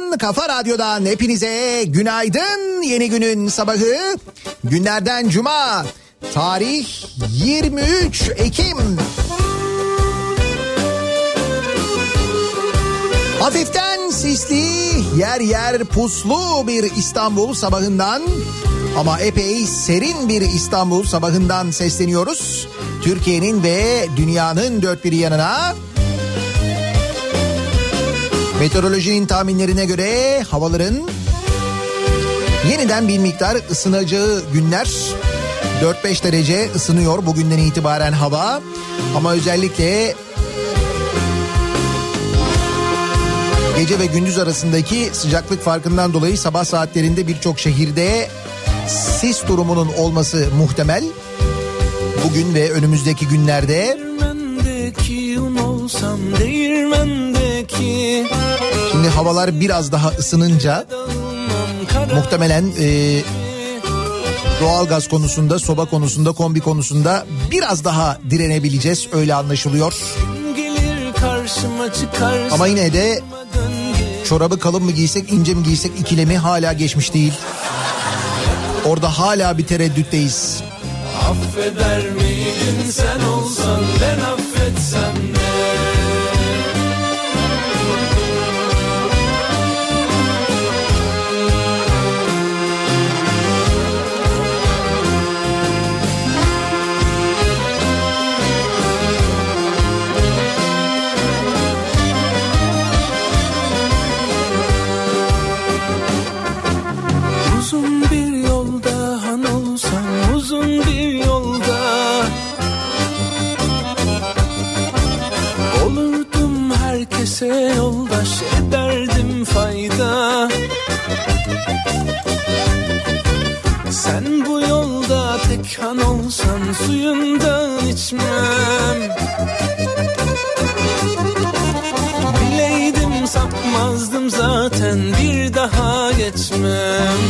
[0.00, 2.82] Radyosu'ndan, Kafa Radyo'dan hepinize günaydın.
[2.82, 4.16] Yeni günün sabahı
[4.64, 5.84] günlerden cuma.
[6.34, 6.86] Tarih
[7.30, 8.78] 23 Ekim.
[13.40, 14.64] Hafiften sisli,
[15.18, 18.22] yer yer puslu bir İstanbul sabahından
[18.98, 22.68] ama epey serin bir İstanbul sabahından sesleniyoruz.
[23.02, 25.74] Türkiye'nin ve dünyanın dört bir yanına.
[28.60, 31.08] Meteorolojinin tahminlerine göre havaların
[32.70, 34.88] yeniden bir miktar ısınacağı günler.
[36.04, 38.62] 4-5 derece ısınıyor bugünden itibaren hava.
[39.16, 40.14] Ama özellikle
[43.76, 48.28] gece ve gündüz arasındaki sıcaklık farkından dolayı sabah saatlerinde birçok şehirde
[48.88, 51.04] sis durumunun olması muhtemel.
[52.24, 53.98] Bugün ve önümüzdeki günlerde
[57.70, 58.39] Şimdi
[59.16, 60.86] havalar biraz daha ısınınca
[62.14, 63.20] muhtemelen e,
[64.60, 69.94] doğal gaz konusunda, soba konusunda, kombi konusunda biraz daha direnebileceğiz öyle anlaşılıyor.
[72.50, 73.22] Ama yine de
[74.24, 77.32] çorabı kalın mı giysek, ince mi giysek ikilemi hala geçmiş değil.
[78.84, 80.62] Orada hala bir tereddütteyiz.
[81.30, 85.39] Affeder miydin sen olsan ben affetsem de.
[125.80, 129.16] Han olsan suyundan içmem.
[132.40, 137.20] Bileydim sapmazdım zaten bir daha geçmem.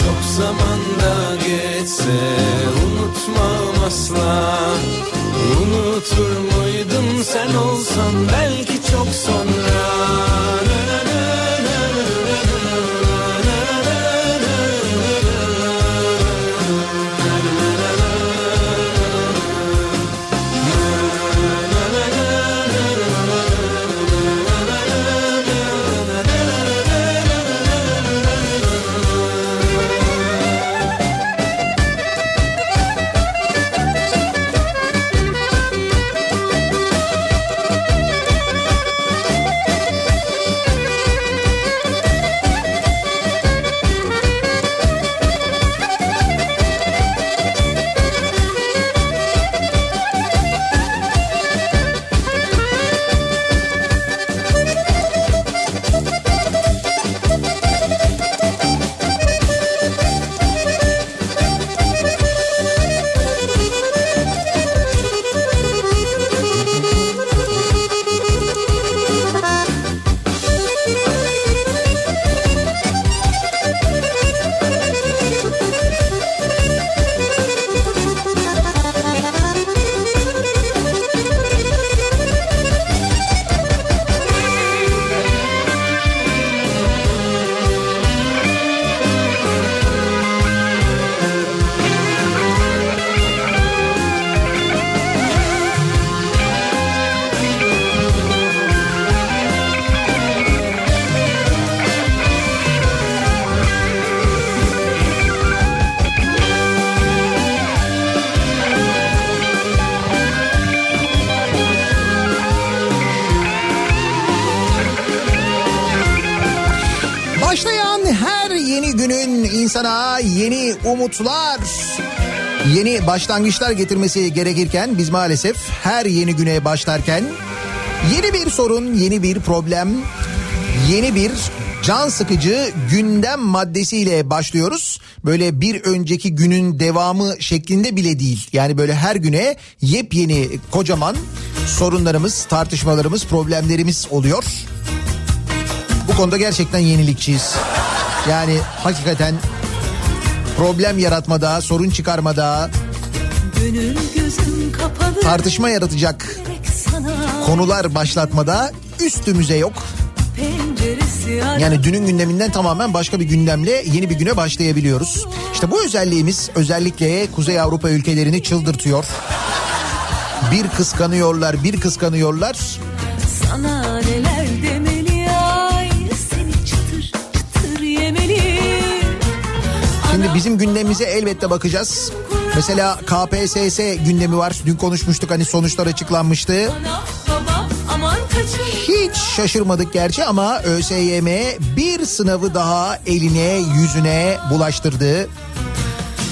[0.00, 2.18] Çok zamanda geçse
[2.84, 4.58] unutmam asla.
[5.62, 9.61] Unutur muydun sen olsan belki çok sonra
[121.20, 121.60] umutlar,
[122.74, 127.24] yeni başlangıçlar getirmesi gerekirken biz maalesef her yeni güne başlarken
[128.14, 129.88] yeni bir sorun, yeni bir problem,
[130.90, 131.32] yeni bir
[131.82, 135.00] can sıkıcı gündem maddesiyle başlıyoruz.
[135.24, 138.48] Böyle bir önceki günün devamı şeklinde bile değil.
[138.52, 141.16] Yani böyle her güne yepyeni kocaman
[141.66, 144.44] sorunlarımız, tartışmalarımız, problemlerimiz oluyor.
[146.08, 147.54] Bu konuda gerçekten yenilikçiyiz.
[148.28, 149.34] Yani hakikaten
[150.56, 152.70] problem yaratmada, sorun çıkarmada,
[155.22, 156.36] tartışma yaratacak
[157.46, 159.72] konular başlatmada üstümüze yok.
[161.58, 165.26] Yani dünün gündeminden tamamen başka bir gündemle yeni bir güne başlayabiliyoruz.
[165.52, 169.04] İşte bu özelliğimiz özellikle Kuzey Avrupa ülkelerini çıldırtıyor.
[170.52, 172.56] Bir kıskanıyorlar, bir kıskanıyorlar.
[180.34, 182.12] Bizim gündemimize elbette bakacağız.
[182.56, 184.56] Mesela KPSS gündemi var.
[184.66, 186.72] Dün konuşmuştuk hani sonuçlar açıklanmıştı.
[188.88, 191.26] Hiç şaşırmadık gerçi ama ÖSYM
[191.76, 195.28] bir sınavı daha eline yüzüne bulaştırdı.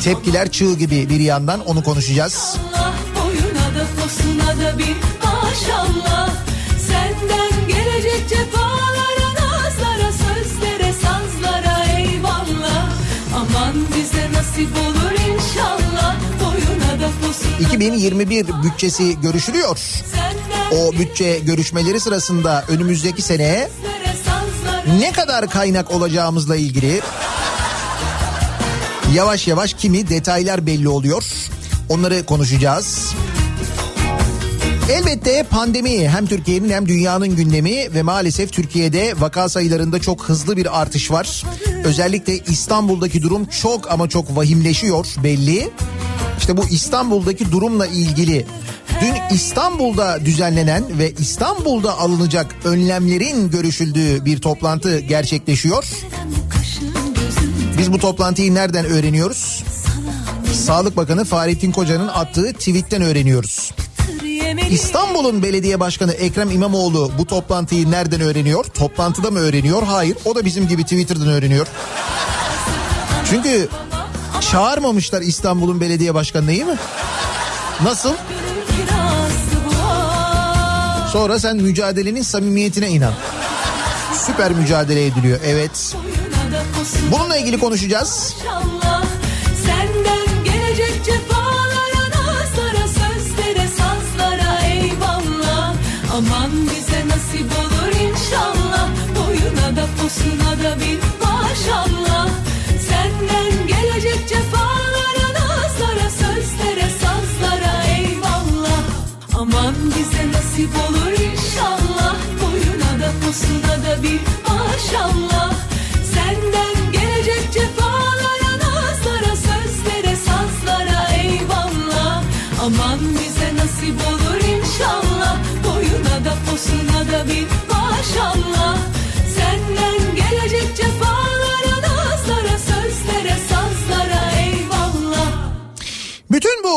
[0.05, 2.57] Tepkiler çığ gibi bir yandan onu konuşacağız.
[2.75, 2.93] Allah,
[3.79, 6.50] da posuna da bir maşallah.
[14.61, 16.17] Nasip olur inşallah.
[16.41, 19.79] Boyuna da posuna 2021 bütçesi görüşülüyor.
[20.73, 23.71] O bütçe görüşmeleri sırasında önümüzdeki seneye
[24.99, 27.01] ne kadar kaynak olacağımızla ilgili
[29.15, 31.25] yavaş yavaş kimi detaylar belli oluyor.
[31.89, 33.15] Onları konuşacağız.
[34.91, 40.81] Elbette pandemi hem Türkiye'nin hem dünyanın gündemi ve maalesef Türkiye'de vaka sayılarında çok hızlı bir
[40.81, 41.45] artış var.
[41.85, 45.71] Özellikle İstanbul'daki durum çok ama çok vahimleşiyor belli.
[46.39, 48.47] İşte bu İstanbul'daki durumla ilgili
[49.01, 55.85] dün İstanbul'da düzenlenen ve İstanbul'da alınacak önlemlerin görüşüldüğü bir toplantı gerçekleşiyor.
[57.79, 59.65] Biz bu toplantıyı nereden öğreniyoruz?
[60.53, 63.73] Sağlık Bakanı Fahrettin Koca'nın attığı tweetten öğreniyoruz.
[64.59, 68.65] İstanbul'un belediye başkanı Ekrem İmamoğlu bu toplantıyı nereden öğreniyor?
[68.65, 69.83] Toplantıda mı öğreniyor?
[69.83, 70.17] Hayır.
[70.25, 71.67] O da bizim gibi Twitter'dan öğreniyor.
[73.31, 73.69] Çünkü
[74.51, 76.77] çağırmamışlar İstanbul'un belediye başkanını iyi mi?
[77.83, 78.13] Nasıl?
[81.13, 83.13] Sonra sen mücadelenin samimiyetine inan.
[84.27, 85.97] Süper mücadele ediliyor evet.
[87.13, 88.37] Bununla ilgili konuşacağız.
[96.21, 96.70] Aman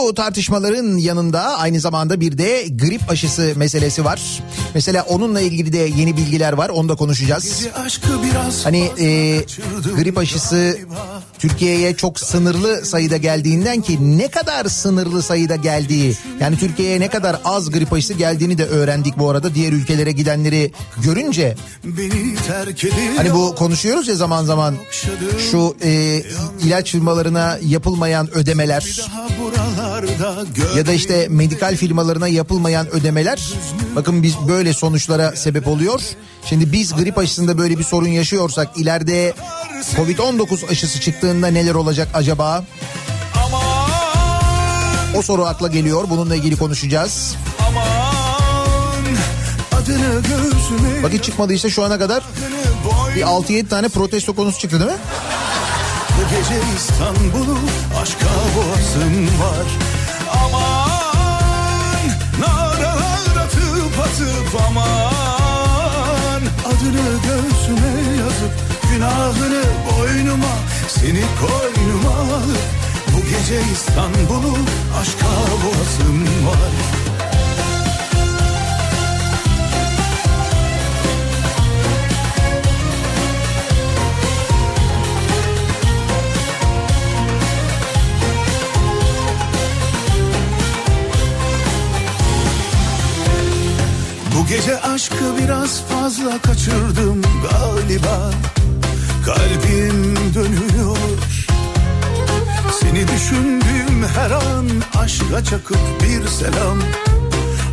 [0.03, 4.43] bu tartışmaların yanında aynı zamanda bir de grip aşısı meselesi var.
[4.75, 6.69] Mesela onunla ilgili de yeni bilgiler var.
[6.69, 7.67] Onu da konuşacağız.
[8.63, 9.39] Hani e,
[9.95, 10.77] grip aşısı
[11.39, 17.35] Türkiye'ye çok sınırlı sayıda geldiğinden ki ne kadar sınırlı sayıda geldiği yani Türkiye'ye ne kadar
[17.45, 20.71] az grip aşısı geldiğini de öğrendik bu arada diğer ülkelere gidenleri
[21.03, 21.55] görünce.
[23.17, 24.75] Hani bu konuşuyoruz ya zaman zaman
[25.51, 26.23] şu e,
[26.63, 29.01] ilaç firmalarına yapılmayan ödemeler
[30.77, 33.53] ya da işte medikal firmalarına yapılmayan ödemeler
[33.95, 36.01] bakın biz böyle sonuçlara sebep oluyor.
[36.45, 39.33] Şimdi biz grip aşısında böyle bir sorun yaşıyorsak ileride
[39.95, 42.63] Covid-19 aşısı çıktığında neler olacak acaba?
[45.15, 46.05] O soru akla geliyor.
[46.09, 47.35] Bununla ilgili konuşacağız.
[51.01, 52.23] Vakit çıkmadıysa şu ana kadar
[53.15, 54.97] bir 6-7 tane protesto konusu çıktı değil mi?
[56.17, 57.57] Bu gece İstanbul'u
[58.01, 59.67] aşka boğazım var.
[69.03, 70.55] Günahını boynuma
[70.87, 72.41] seni koynuma.
[73.13, 74.57] Bu gece İstanbul'u
[75.01, 75.25] aşka
[75.63, 76.73] boğazım var.
[94.35, 98.31] Bu gece aşkı biraz fazla kaçırdım galiba
[99.25, 100.97] Kalbim dönüyor.
[102.81, 106.79] Seni düşündüğüm her an aşka çakıp bir selam.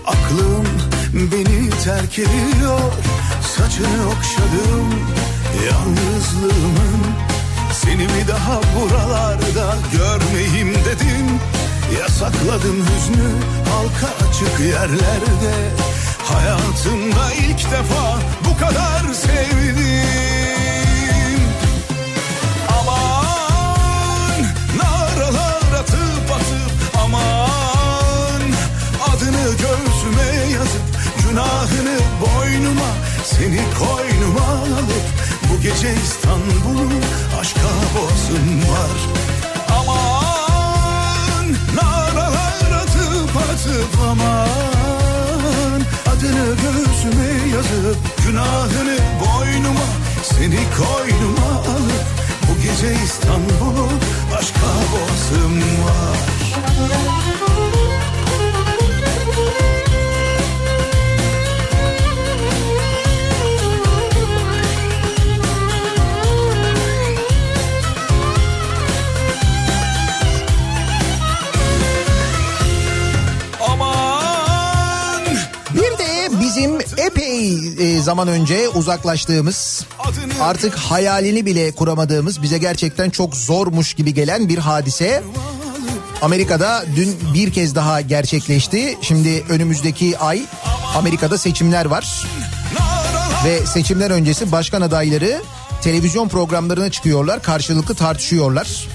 [0.07, 0.66] Aklım
[1.14, 2.80] beni terk ediyor.
[3.57, 4.88] Saçını okşadım
[5.66, 7.00] yalnızlığımın.
[7.73, 11.40] Seni bir daha buralarda görmeyeyim dedim
[11.99, 13.30] Yasakladım hüznü
[13.71, 15.54] halka açık yerlerde.
[16.25, 20.70] Hayatımda ilk defa bu kadar sevdim
[31.31, 32.91] günahını boynuma
[33.25, 35.07] Seni koynuma alıp
[35.51, 36.89] bu gece İstanbul'u
[37.41, 38.99] aşka boğazım var.
[39.79, 45.81] Aman naralar atıp atıp aman
[46.13, 49.87] Adını göğsüme yazıp günahını boynuma
[50.23, 52.07] Seni koynuma alıp
[52.49, 53.89] bu gece İstanbul'u
[54.39, 56.41] aşka boğazım var
[77.07, 79.85] epey e, zaman önce uzaklaştığımız
[80.40, 85.23] artık hayalini bile kuramadığımız bize gerçekten çok zormuş gibi gelen bir hadise
[86.23, 88.99] Amerika'da dün bir kez daha gerçekleşti.
[89.02, 90.42] Şimdi önümüzdeki ay
[90.95, 92.23] Amerika'da seçimler var
[93.45, 95.42] ve seçimler öncesi başkan adayları
[95.83, 98.88] televizyon programlarına çıkıyorlar, karşılıklı tartışıyorlar.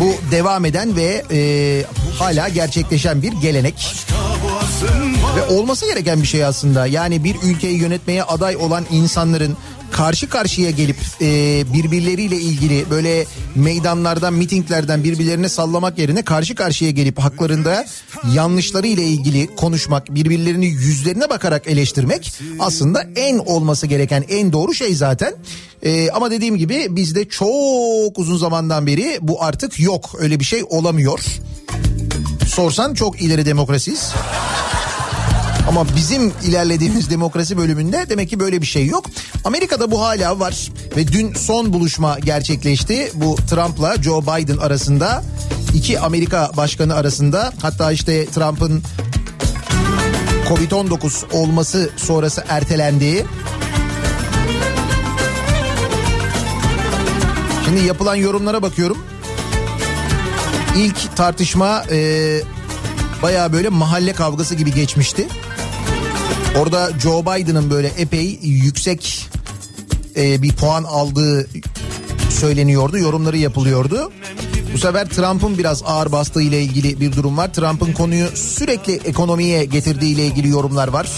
[0.00, 1.84] Bu devam eden ve e,
[2.18, 4.06] hala gerçekleşen bir gelenek.
[5.36, 6.86] Ve olması gereken bir şey aslında.
[6.86, 9.56] Yani bir ülkeyi yönetmeye aday olan insanların
[9.92, 11.26] karşı karşıya gelip e,
[11.72, 17.86] birbirleriyle ilgili böyle meydanlardan, mitinglerden birbirlerine sallamak yerine karşı karşıya gelip haklarında
[18.34, 24.94] yanlışları ile ilgili konuşmak, birbirlerini yüzlerine bakarak eleştirmek aslında en olması gereken en doğru şey
[24.94, 25.34] zaten.
[25.82, 30.10] E, ama dediğim gibi bizde çok uzun zamandan beri bu artık yok.
[30.18, 31.20] Öyle bir şey olamıyor.
[32.46, 34.12] Sorsan çok ileri demokrasiyiz.
[35.68, 39.06] Ama bizim ilerlediğimiz demokrasi bölümünde demek ki böyle bir şey yok.
[39.44, 43.10] Amerika'da bu hala var ve dün son buluşma gerçekleşti.
[43.14, 45.24] Bu Trump'la Joe Biden arasında
[45.74, 48.82] iki Amerika başkanı arasında hatta işte Trump'ın
[50.48, 53.24] Covid-19 olması sonrası ertelendiği
[57.64, 58.98] Şimdi yapılan yorumlara bakıyorum.
[60.76, 62.40] İlk tartışma e,
[63.22, 65.28] baya böyle mahalle kavgası gibi geçmişti.
[66.58, 69.28] Orada Joe Biden'ın böyle epey yüksek
[70.16, 71.48] e, bir puan aldığı
[72.30, 74.12] söyleniyordu, yorumları yapılıyordu.
[74.74, 77.54] Bu sefer Trump'ın biraz ağır bastığı ile ilgili bir durum var.
[77.54, 81.08] Trump'ın konuyu sürekli ekonomiye getirdiği ile ilgili yorumlar var.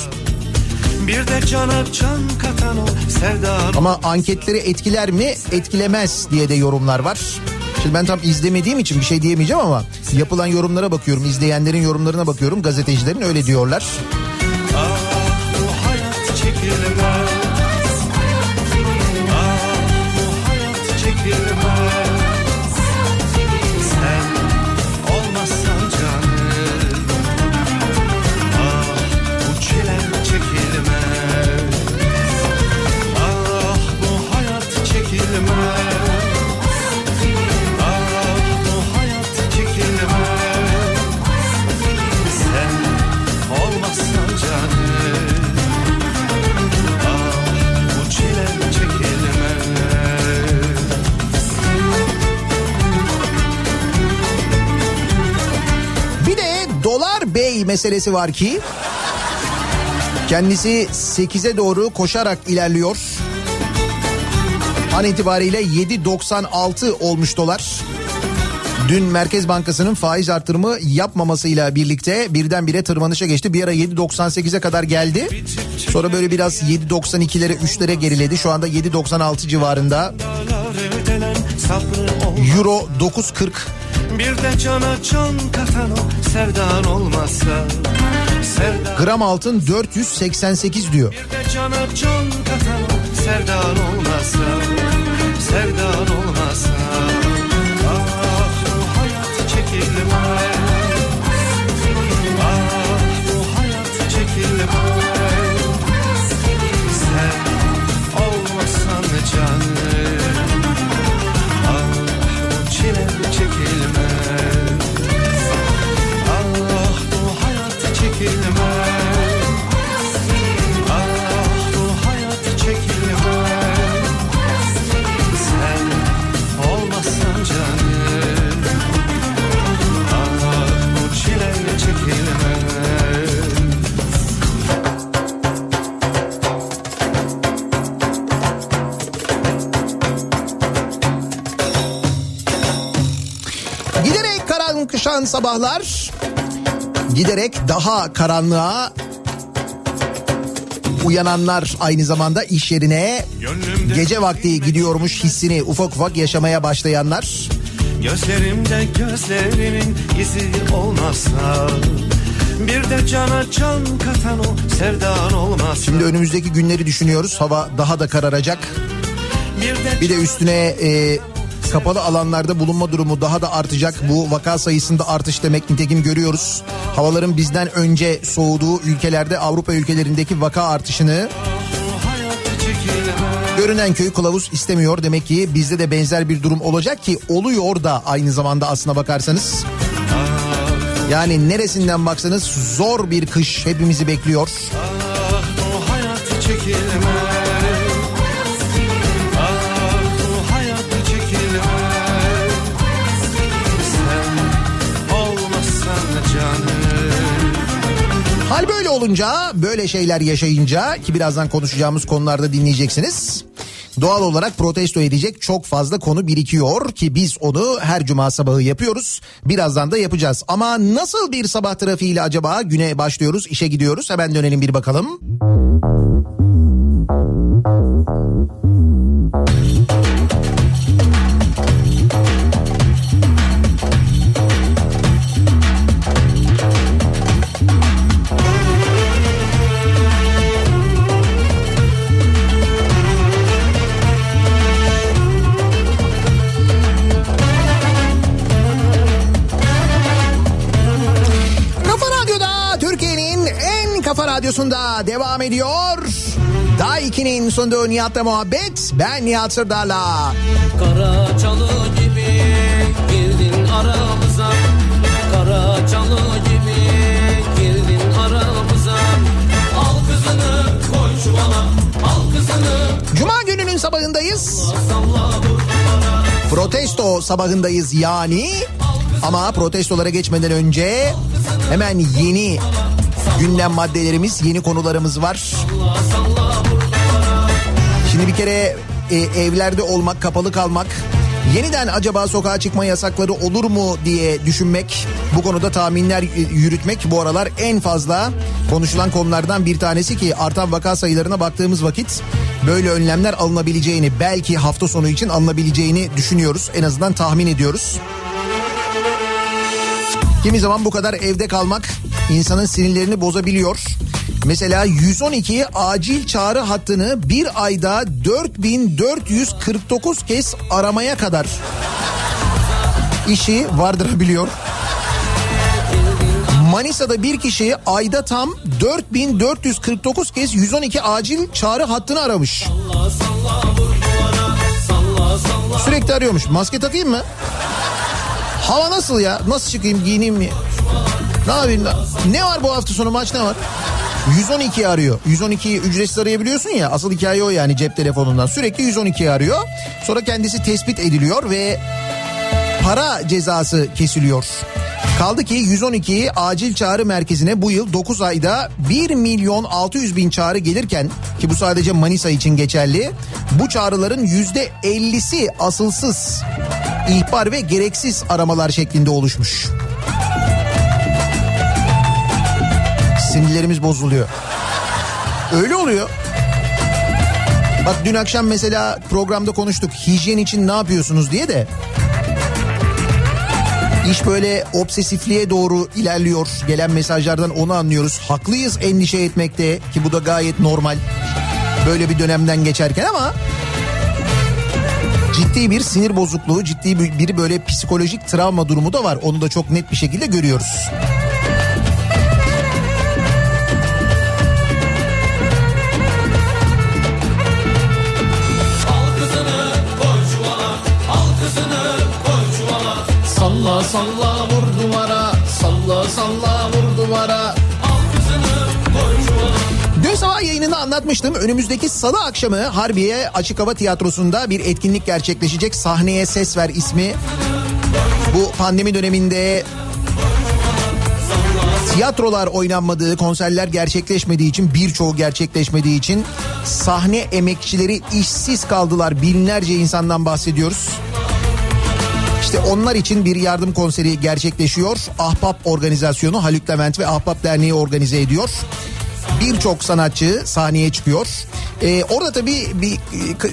[1.07, 1.71] Bir de can
[2.39, 2.87] katan o
[3.21, 5.35] sevdan Ama anketleri etkiler mi?
[5.53, 7.19] Etkilemez diye de yorumlar var.
[7.83, 12.63] Şimdi ben tam izlemediğim için bir şey diyemeyeceğim ama yapılan yorumlara bakıyorum, izleyenlerin yorumlarına bakıyorum,
[12.63, 13.85] gazetecilerin öyle diyorlar.
[16.59, 17.08] Ah bu hayat çekilmez
[57.69, 58.61] meselesi var ki
[60.29, 62.97] kendisi 8'e doğru koşarak ilerliyor.
[64.97, 67.81] An itibariyle 7.96 olmuş dolar.
[68.89, 73.53] Dün Merkez Bankası'nın faiz artırımı yapmamasıyla birlikte birdenbire tırmanışa geçti.
[73.53, 75.29] Bir ara 7.98'e kadar geldi.
[75.77, 78.39] Sonra böyle biraz 7.92'lere 3'lere geriledi.
[78.39, 80.15] Şu anda 7.96 civarında.
[82.57, 83.51] Euro 9.40.
[84.19, 87.67] Bir de cana can katan o sevdan olmazsa
[88.99, 91.13] Gram altın 488 diyor.
[91.13, 93.98] Bir de cana can katan o sevdan olmazsa
[145.39, 146.11] sabahlar
[147.15, 148.93] giderek daha karanlığa
[151.05, 153.25] uyananlar aynı zamanda iş yerine
[153.95, 157.49] gece vakti gidiyormuş hissini ufak ufak yaşamaya başlayanlar.
[158.03, 161.69] Gözlerimde gözlerinin izi olmazsa
[162.61, 167.41] Bir de cana can katan o sevdan olmazsa Şimdi önümüzdeki günleri düşünüyoruz.
[167.41, 168.59] Hava daha da kararacak.
[169.61, 171.19] Bir de, Bir de üstüne e,
[171.71, 173.95] kapalı alanlarda bulunma durumu daha da artacak.
[174.09, 176.63] Bu vaka sayısında artış demek nitekim görüyoruz.
[176.97, 181.29] Havaların bizden önce soğuduğu ülkelerde Avrupa ülkelerindeki vaka artışını
[183.57, 185.03] görünen köy kılavuz istemiyor.
[185.03, 189.65] Demek ki bizde de benzer bir durum olacak ki oluyor da aynı zamanda aslına bakarsanız.
[191.11, 192.45] Yani neresinden baksanız
[192.77, 194.51] zor bir kış hepimizi bekliyor.
[194.75, 195.09] Ah
[208.99, 213.45] olunca, böyle şeyler yaşayınca ki birazdan konuşacağımız konularda dinleyeceksiniz.
[214.01, 219.21] Doğal olarak protesto edecek çok fazla konu birikiyor ki biz onu her cuma sabahı yapıyoruz.
[219.45, 220.45] Birazdan da yapacağız.
[220.49, 224.11] Ama nasıl bir sabah trafiğiyle acaba güne başlıyoruz, işe gidiyoruz?
[224.11, 225.21] Hemen dönelim bir bakalım.
[255.09, 255.99] Devam ediyor.
[256.79, 258.93] Daha 2'nin sunduğu Nihat'la muhabbet.
[258.93, 260.33] Ben Nihat Sırdar'la.
[260.79, 261.69] Kara çalı
[262.01, 262.43] gibi
[263.11, 264.51] girdin aramıza
[265.33, 266.81] Kara çalı gibi
[267.61, 268.99] girdin aramıza
[269.79, 271.65] Al kızını koy çuvala
[272.05, 272.77] Al kızını
[273.15, 274.73] Cuma gününün sabahındayız.
[276.51, 278.51] Protesto sabahındayız yani.
[279.23, 281.15] Ama protestolara geçmeden önce
[281.71, 282.59] hemen yeni
[283.41, 285.55] gündem maddelerimiz, yeni konularımız var.
[288.13, 288.77] Şimdi bir kere
[289.11, 290.87] e, evlerde olmak, kapalı kalmak,
[291.57, 297.49] yeniden acaba sokağa çıkma yasakları olur mu diye düşünmek, bu konuda tahminler yürütmek bu aralar
[297.59, 298.31] en fazla
[298.71, 302.23] konuşulan konulardan bir tanesi ki artan vaka sayılarına baktığımız vakit
[302.67, 306.71] böyle önlemler alınabileceğini, belki hafta sonu için alınabileceğini düşünüyoruz.
[306.75, 307.99] En azından tahmin ediyoruz.
[310.43, 311.89] Kimi zaman bu kadar evde kalmak
[312.31, 313.85] insanın sinirlerini bozabiliyor.
[314.45, 321.47] Mesela 112 acil çağrı hattını bir ayda 4449 kez aramaya kadar
[323.29, 324.49] işi vardırabiliyor.
[326.71, 332.65] Manisa'da bir kişi ayda tam 4449 kez 112 acil çağrı hattını aramış.
[335.85, 336.47] Sürekli arıyormuş.
[336.47, 337.23] Maske takayım mı?
[338.63, 339.41] Hava nasıl ya?
[339.49, 340.51] Nasıl çıkayım giyineyim mi?
[341.49, 341.85] Ne yapayım?
[342.31, 343.57] Ne var bu hafta sonu maç ne var?
[344.39, 345.19] 112 arıyor.
[345.29, 346.91] 112'yi ücretsiz arayabiliyorsun ya.
[346.91, 348.47] Asıl hikaye o yani cep telefonundan.
[348.47, 349.59] Sürekli 112 arıyor.
[350.07, 351.81] Sonra kendisi tespit ediliyor ve
[352.83, 354.45] para cezası kesiliyor.
[355.19, 360.59] Kaldı ki 112 acil çağrı merkezine bu yıl 9 ayda 1 milyon 600 bin çağrı
[360.59, 363.11] gelirken ki bu sadece Manisa için geçerli.
[363.61, 366.43] Bu çağrıların yüzde 50'si asılsız
[367.11, 369.69] ihbar ve gereksiz aramalar şeklinde oluşmuş.
[373.39, 374.29] Sinirlerimiz bozuluyor.
[375.53, 376.11] Öyle oluyor.
[377.87, 381.67] Bak dün akşam mesela programda konuştuk hijyen için ne yapıyorsunuz diye de.
[384.11, 386.49] İş böyle obsesifliğe doğru ilerliyor.
[386.67, 388.19] Gelen mesajlardan onu anlıyoruz.
[388.19, 390.97] Haklıyız endişe etmekte ki bu da gayet normal.
[391.87, 393.35] Böyle bir dönemden geçerken ama
[395.37, 399.19] ciddi bir sinir bozukluğu, ciddi bir, böyle psikolojik travma durumu da var.
[399.23, 400.91] Onu da çok net bir şekilde görüyoruz.
[413.93, 417.55] Salla vur duvara Salla salla vur duvara
[420.03, 421.35] Dün sabah yayınında anlatmıştım.
[421.35, 425.75] Önümüzdeki salı akşamı Harbiye Açık Hava Tiyatrosu'nda bir etkinlik gerçekleşecek.
[425.75, 427.15] Sahneye Ses Ver ismi.
[428.35, 429.65] Bu pandemi döneminde
[431.95, 436.25] tiyatrolar oynanmadığı, konserler gerçekleşmediği için birçoğu gerçekleşmediği için
[436.65, 439.23] sahne emekçileri işsiz kaldılar.
[439.23, 440.89] Binlerce insandan bahsediyoruz.
[442.41, 444.99] İşte onlar için bir yardım konseri gerçekleşiyor.
[445.19, 448.51] Ahbap organizasyonu Haluk Levent ve Ahbap Derneği organize ediyor.
[449.41, 451.27] Birçok sanatçı sahneye çıkıyor.
[451.83, 452.99] Ee, orada tabii bir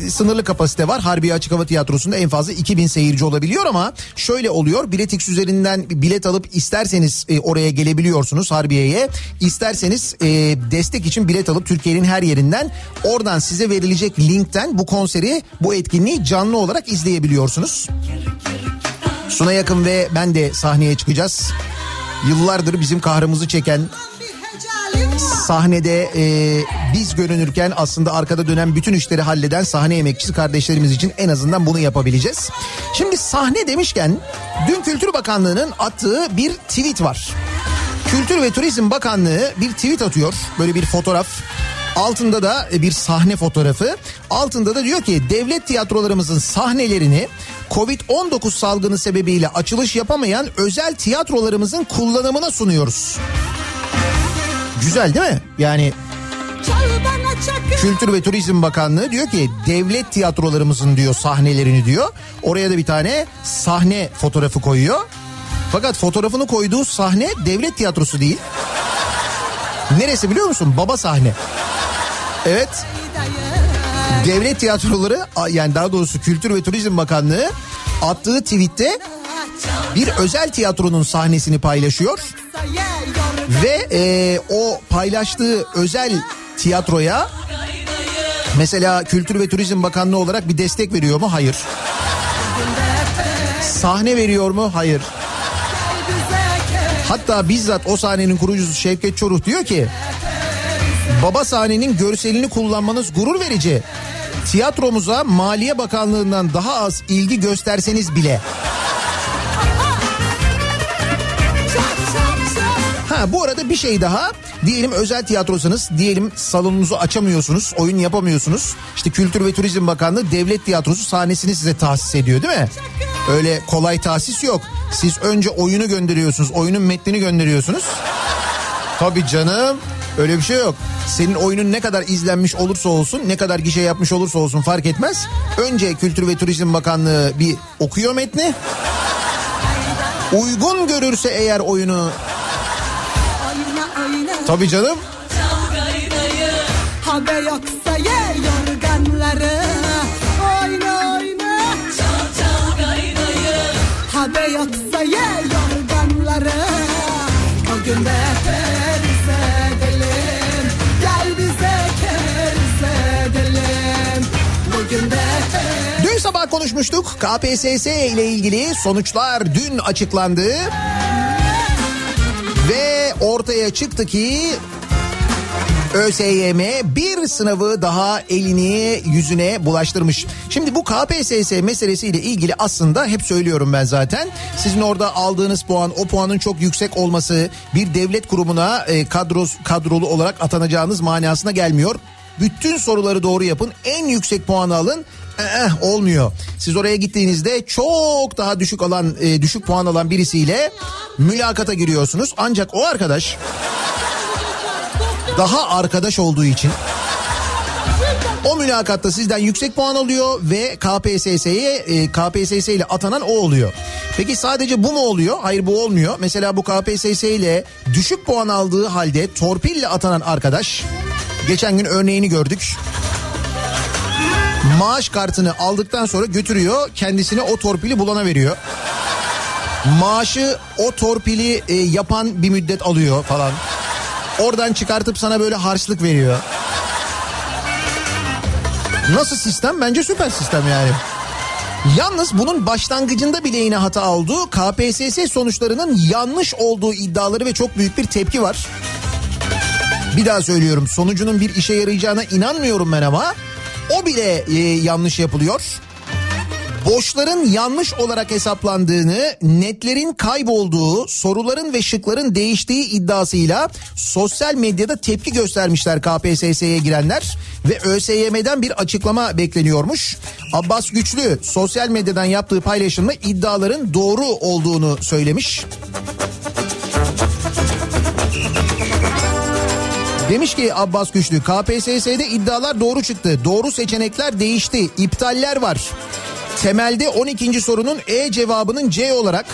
[0.06, 1.02] e, sınırlı kapasite var.
[1.02, 4.92] Harbiye Açık Hava Tiyatrosu'nda en fazla 2000 seyirci olabiliyor ama şöyle oluyor.
[4.92, 9.10] Biletix üzerinden bilet alıp isterseniz e, oraya gelebiliyorsunuz Harbiye'ye.
[9.40, 10.28] İsterseniz e,
[10.72, 12.72] destek için bilet alıp Türkiye'nin her yerinden
[13.04, 17.88] oradan size verilecek linkten bu konseri, bu etkinliği canlı olarak izleyebiliyorsunuz.
[19.30, 21.52] Suna Yakın ve ben de sahneye çıkacağız.
[22.28, 23.82] Yıllardır bizim kahrımızı çeken
[25.48, 26.64] sahnede e,
[26.94, 31.80] biz görünürken aslında arkada dönen bütün işleri halleden sahne emekçisi kardeşlerimiz için en azından bunu
[31.80, 32.50] yapabileceğiz.
[32.94, 34.18] Şimdi sahne demişken
[34.68, 37.30] dün Kültür Bakanlığı'nın attığı bir tweet var.
[38.08, 40.34] Kültür ve Turizm Bakanlığı bir tweet atıyor.
[40.60, 41.28] Böyle bir fotoğraf.
[41.96, 43.98] Altında da bir sahne fotoğrafı.
[44.30, 47.28] Altında da diyor ki devlet tiyatrolarımızın sahnelerini
[47.72, 53.18] Covid-19 salgını sebebiyle açılış yapamayan özel tiyatrolarımızın kullanımına sunuyoruz.
[54.82, 55.42] Güzel değil mi?
[55.58, 55.94] Yani
[57.82, 62.12] Kültür ve Turizm Bakanlığı diyor ki devlet tiyatrolarımızın diyor sahnelerini diyor.
[62.44, 65.00] Oraya da bir tane sahne fotoğrafı koyuyor.
[65.72, 68.38] Fakat fotoğrafını koyduğu sahne devlet tiyatrosu değil.
[70.00, 70.74] Neresi biliyor musun?
[70.78, 71.34] Baba sahne.
[72.46, 72.86] Evet.
[74.26, 77.52] Devlet tiyatroları yani daha doğrusu Kültür ve Turizm Bakanlığı
[78.02, 79.00] attığı tweette
[79.96, 82.20] bir özel tiyatronun sahnesini paylaşıyor.
[83.64, 86.22] Ve e, o paylaştığı özel
[86.58, 87.30] tiyatroya
[88.58, 91.34] mesela Kültür ve Turizm Bakanlığı olarak bir destek veriyor mu?
[91.34, 91.56] Hayır.
[93.62, 94.72] Sahne veriyor mu?
[94.74, 95.02] Hayır.
[97.10, 99.88] Hatta bizzat o sahnenin kurucusu Şevket Çoruh diyor ki
[101.24, 103.84] baba sahnenin görselini kullanmanız gurur verici.
[104.52, 108.42] Tiyatromuza Maliye Bakanlığı'ndan daha az ilgi gösterseniz bile
[113.32, 114.32] Bu arada bir şey daha.
[114.66, 118.76] Diyelim özel tiyatrosanız, diyelim salonunuzu açamıyorsunuz, oyun yapamıyorsunuz.
[118.96, 122.68] İşte Kültür ve Turizm Bakanlığı devlet tiyatrosu sahnesini size tahsis ediyor değil mi?
[123.32, 124.62] Öyle kolay tahsis yok.
[124.92, 127.84] Siz önce oyunu gönderiyorsunuz, oyunun metnini gönderiyorsunuz.
[129.00, 129.78] Tabii canım.
[130.18, 130.76] Öyle bir şey yok.
[131.08, 135.28] Senin oyunun ne kadar izlenmiş olursa olsun, ne kadar gişe yapmış olursa olsun fark etmez.
[135.58, 138.54] Önce Kültür ve Turizm Bakanlığı bir okuyor metni.
[140.34, 142.10] Uygun görürse eğer oyunu
[144.48, 144.98] Tabii canım.
[147.02, 149.62] Haber yoksa ye yorganları
[150.42, 153.58] Oyna oyna Çal çal gayrayı
[154.14, 156.52] Haber yoksa ye yorganları
[157.72, 159.28] Bugün de keriz
[159.68, 162.94] edelim Gel bize keriz
[163.30, 164.26] edelim
[164.74, 165.26] Bugün de
[166.04, 167.18] Dün sabah konuşmuştuk.
[167.20, 170.56] KPSS ile ilgili sonuçlar dün açıklandı.
[173.22, 174.42] Ortaya çıktı ki
[175.94, 176.60] ÖSYM
[176.96, 180.26] bir sınavı daha elini yüzüne bulaştırmış.
[180.50, 184.30] Şimdi bu KPSS meselesiyle ilgili aslında hep söylüyorum ben zaten.
[184.58, 190.08] Sizin orada aldığınız puan o puanın çok yüksek olması bir devlet kurumuna e, kadros, kadrolu
[190.08, 191.96] olarak atanacağınız manasına gelmiyor.
[192.40, 195.06] Bütün soruları doğru yapın en yüksek puanı alın
[195.40, 196.32] eh, olmuyor.
[196.60, 200.72] Siz oraya gittiğinizde çok daha düşük alan e, düşük puan alan birisiyle
[201.18, 202.34] mülakata giriyorsunuz.
[202.38, 203.38] Ancak o arkadaş
[205.38, 206.72] daha arkadaş olduğu için
[208.46, 213.74] o mülakatta sizden yüksek puan alıyor ve KPSS'ye e, KPSS ile atanan o oluyor.
[214.18, 215.38] Peki sadece bu mu oluyor?
[215.42, 216.16] Hayır bu olmuyor.
[216.20, 220.84] Mesela bu KPSS ile düşük puan aldığı halde torpille atanan arkadaş
[221.48, 222.76] geçen gün örneğini gördük
[224.80, 228.58] maaş kartını aldıktan sonra götürüyor kendisine o torpili bulana veriyor.
[230.00, 233.52] Maaşı o torpili e, yapan bir müddet alıyor falan.
[234.40, 236.40] Oradan çıkartıp sana böyle harçlık veriyor.
[239.14, 239.82] Nasıl sistem?
[239.82, 240.92] Bence süper sistem yani.
[241.98, 247.98] Yalnız bunun başlangıcında bile yine hata olduğu KPSS sonuçlarının yanlış olduğu iddiaları ve çok büyük
[247.98, 248.68] bir tepki var.
[250.18, 253.34] Bir daha söylüyorum sonucunun bir işe yarayacağına inanmıyorum ben ama
[253.90, 255.62] o bile e, yanlış yapılıyor.
[256.86, 266.02] Boşların yanlış olarak hesaplandığını, netlerin kaybolduğu, soruların ve şıkların değiştiği iddiasıyla sosyal medyada tepki göstermişler
[266.02, 270.18] KPSS'ye girenler ve ÖSYM'den bir açıklama bekleniyormuş.
[270.54, 275.66] Abbas Güçlü sosyal medyadan yaptığı paylaşımda iddiaların doğru olduğunu söylemiş.
[280.30, 283.40] Demiş ki Abbas Güçlü KPSS'de iddialar doğru çıktı.
[283.44, 284.90] Doğru seçenekler değişti.
[284.98, 285.90] İptaller var.
[286.62, 287.62] Temelde 12.
[287.62, 289.46] sorunun E cevabının C olarak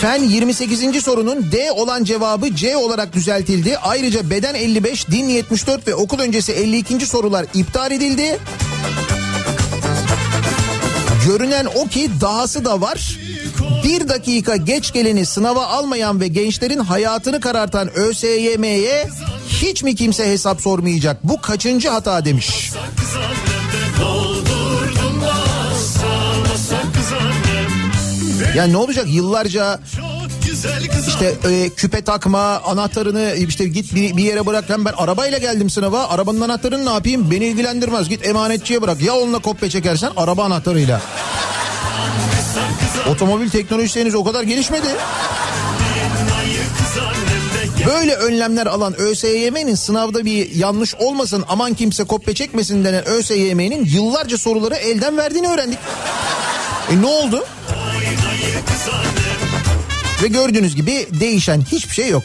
[0.00, 1.02] Fen 28.
[1.04, 3.78] sorunun D olan cevabı C olarak düzeltildi.
[3.78, 7.06] Ayrıca beden 55, din 74 ve okul öncesi 52.
[7.06, 8.38] sorular iptal edildi.
[11.26, 13.18] Görünen o ki dahası da var.
[13.84, 19.08] Bir dakika geç geleni sınava almayan ve gençlerin hayatını karartan ÖSYM'ye
[19.48, 21.24] hiç mi kimse hesap sormayacak?
[21.24, 22.72] Bu kaçıncı hata demiş.
[28.56, 29.06] Ya ne olacak?
[29.08, 29.80] Yıllarca
[31.08, 34.64] işte e, küpe takma anahtarını işte git bir, bir yere bırak.
[34.68, 36.08] Hem ben arabayla geldim sınava.
[36.08, 37.30] Arabanın anahtarını ne yapayım?
[37.30, 38.08] Beni ilgilendirmez.
[38.08, 39.02] Git emanetçiye bırak.
[39.02, 40.10] Ya onunla kopya çekersen?
[40.16, 41.00] Araba anahtarıyla.
[43.10, 44.86] Otomobil teknolojisi henüz o kadar gelişmedi.
[47.86, 54.38] Böyle önlemler alan ÖSYM'nin sınavda bir yanlış olmasın aman kimse kopya çekmesin denen ÖSYM'nin yıllarca
[54.38, 55.78] soruları elden verdiğini öğrendik.
[56.92, 57.44] E ne oldu?
[60.22, 62.22] Ve gördüğünüz gibi değişen hiçbir şey yok.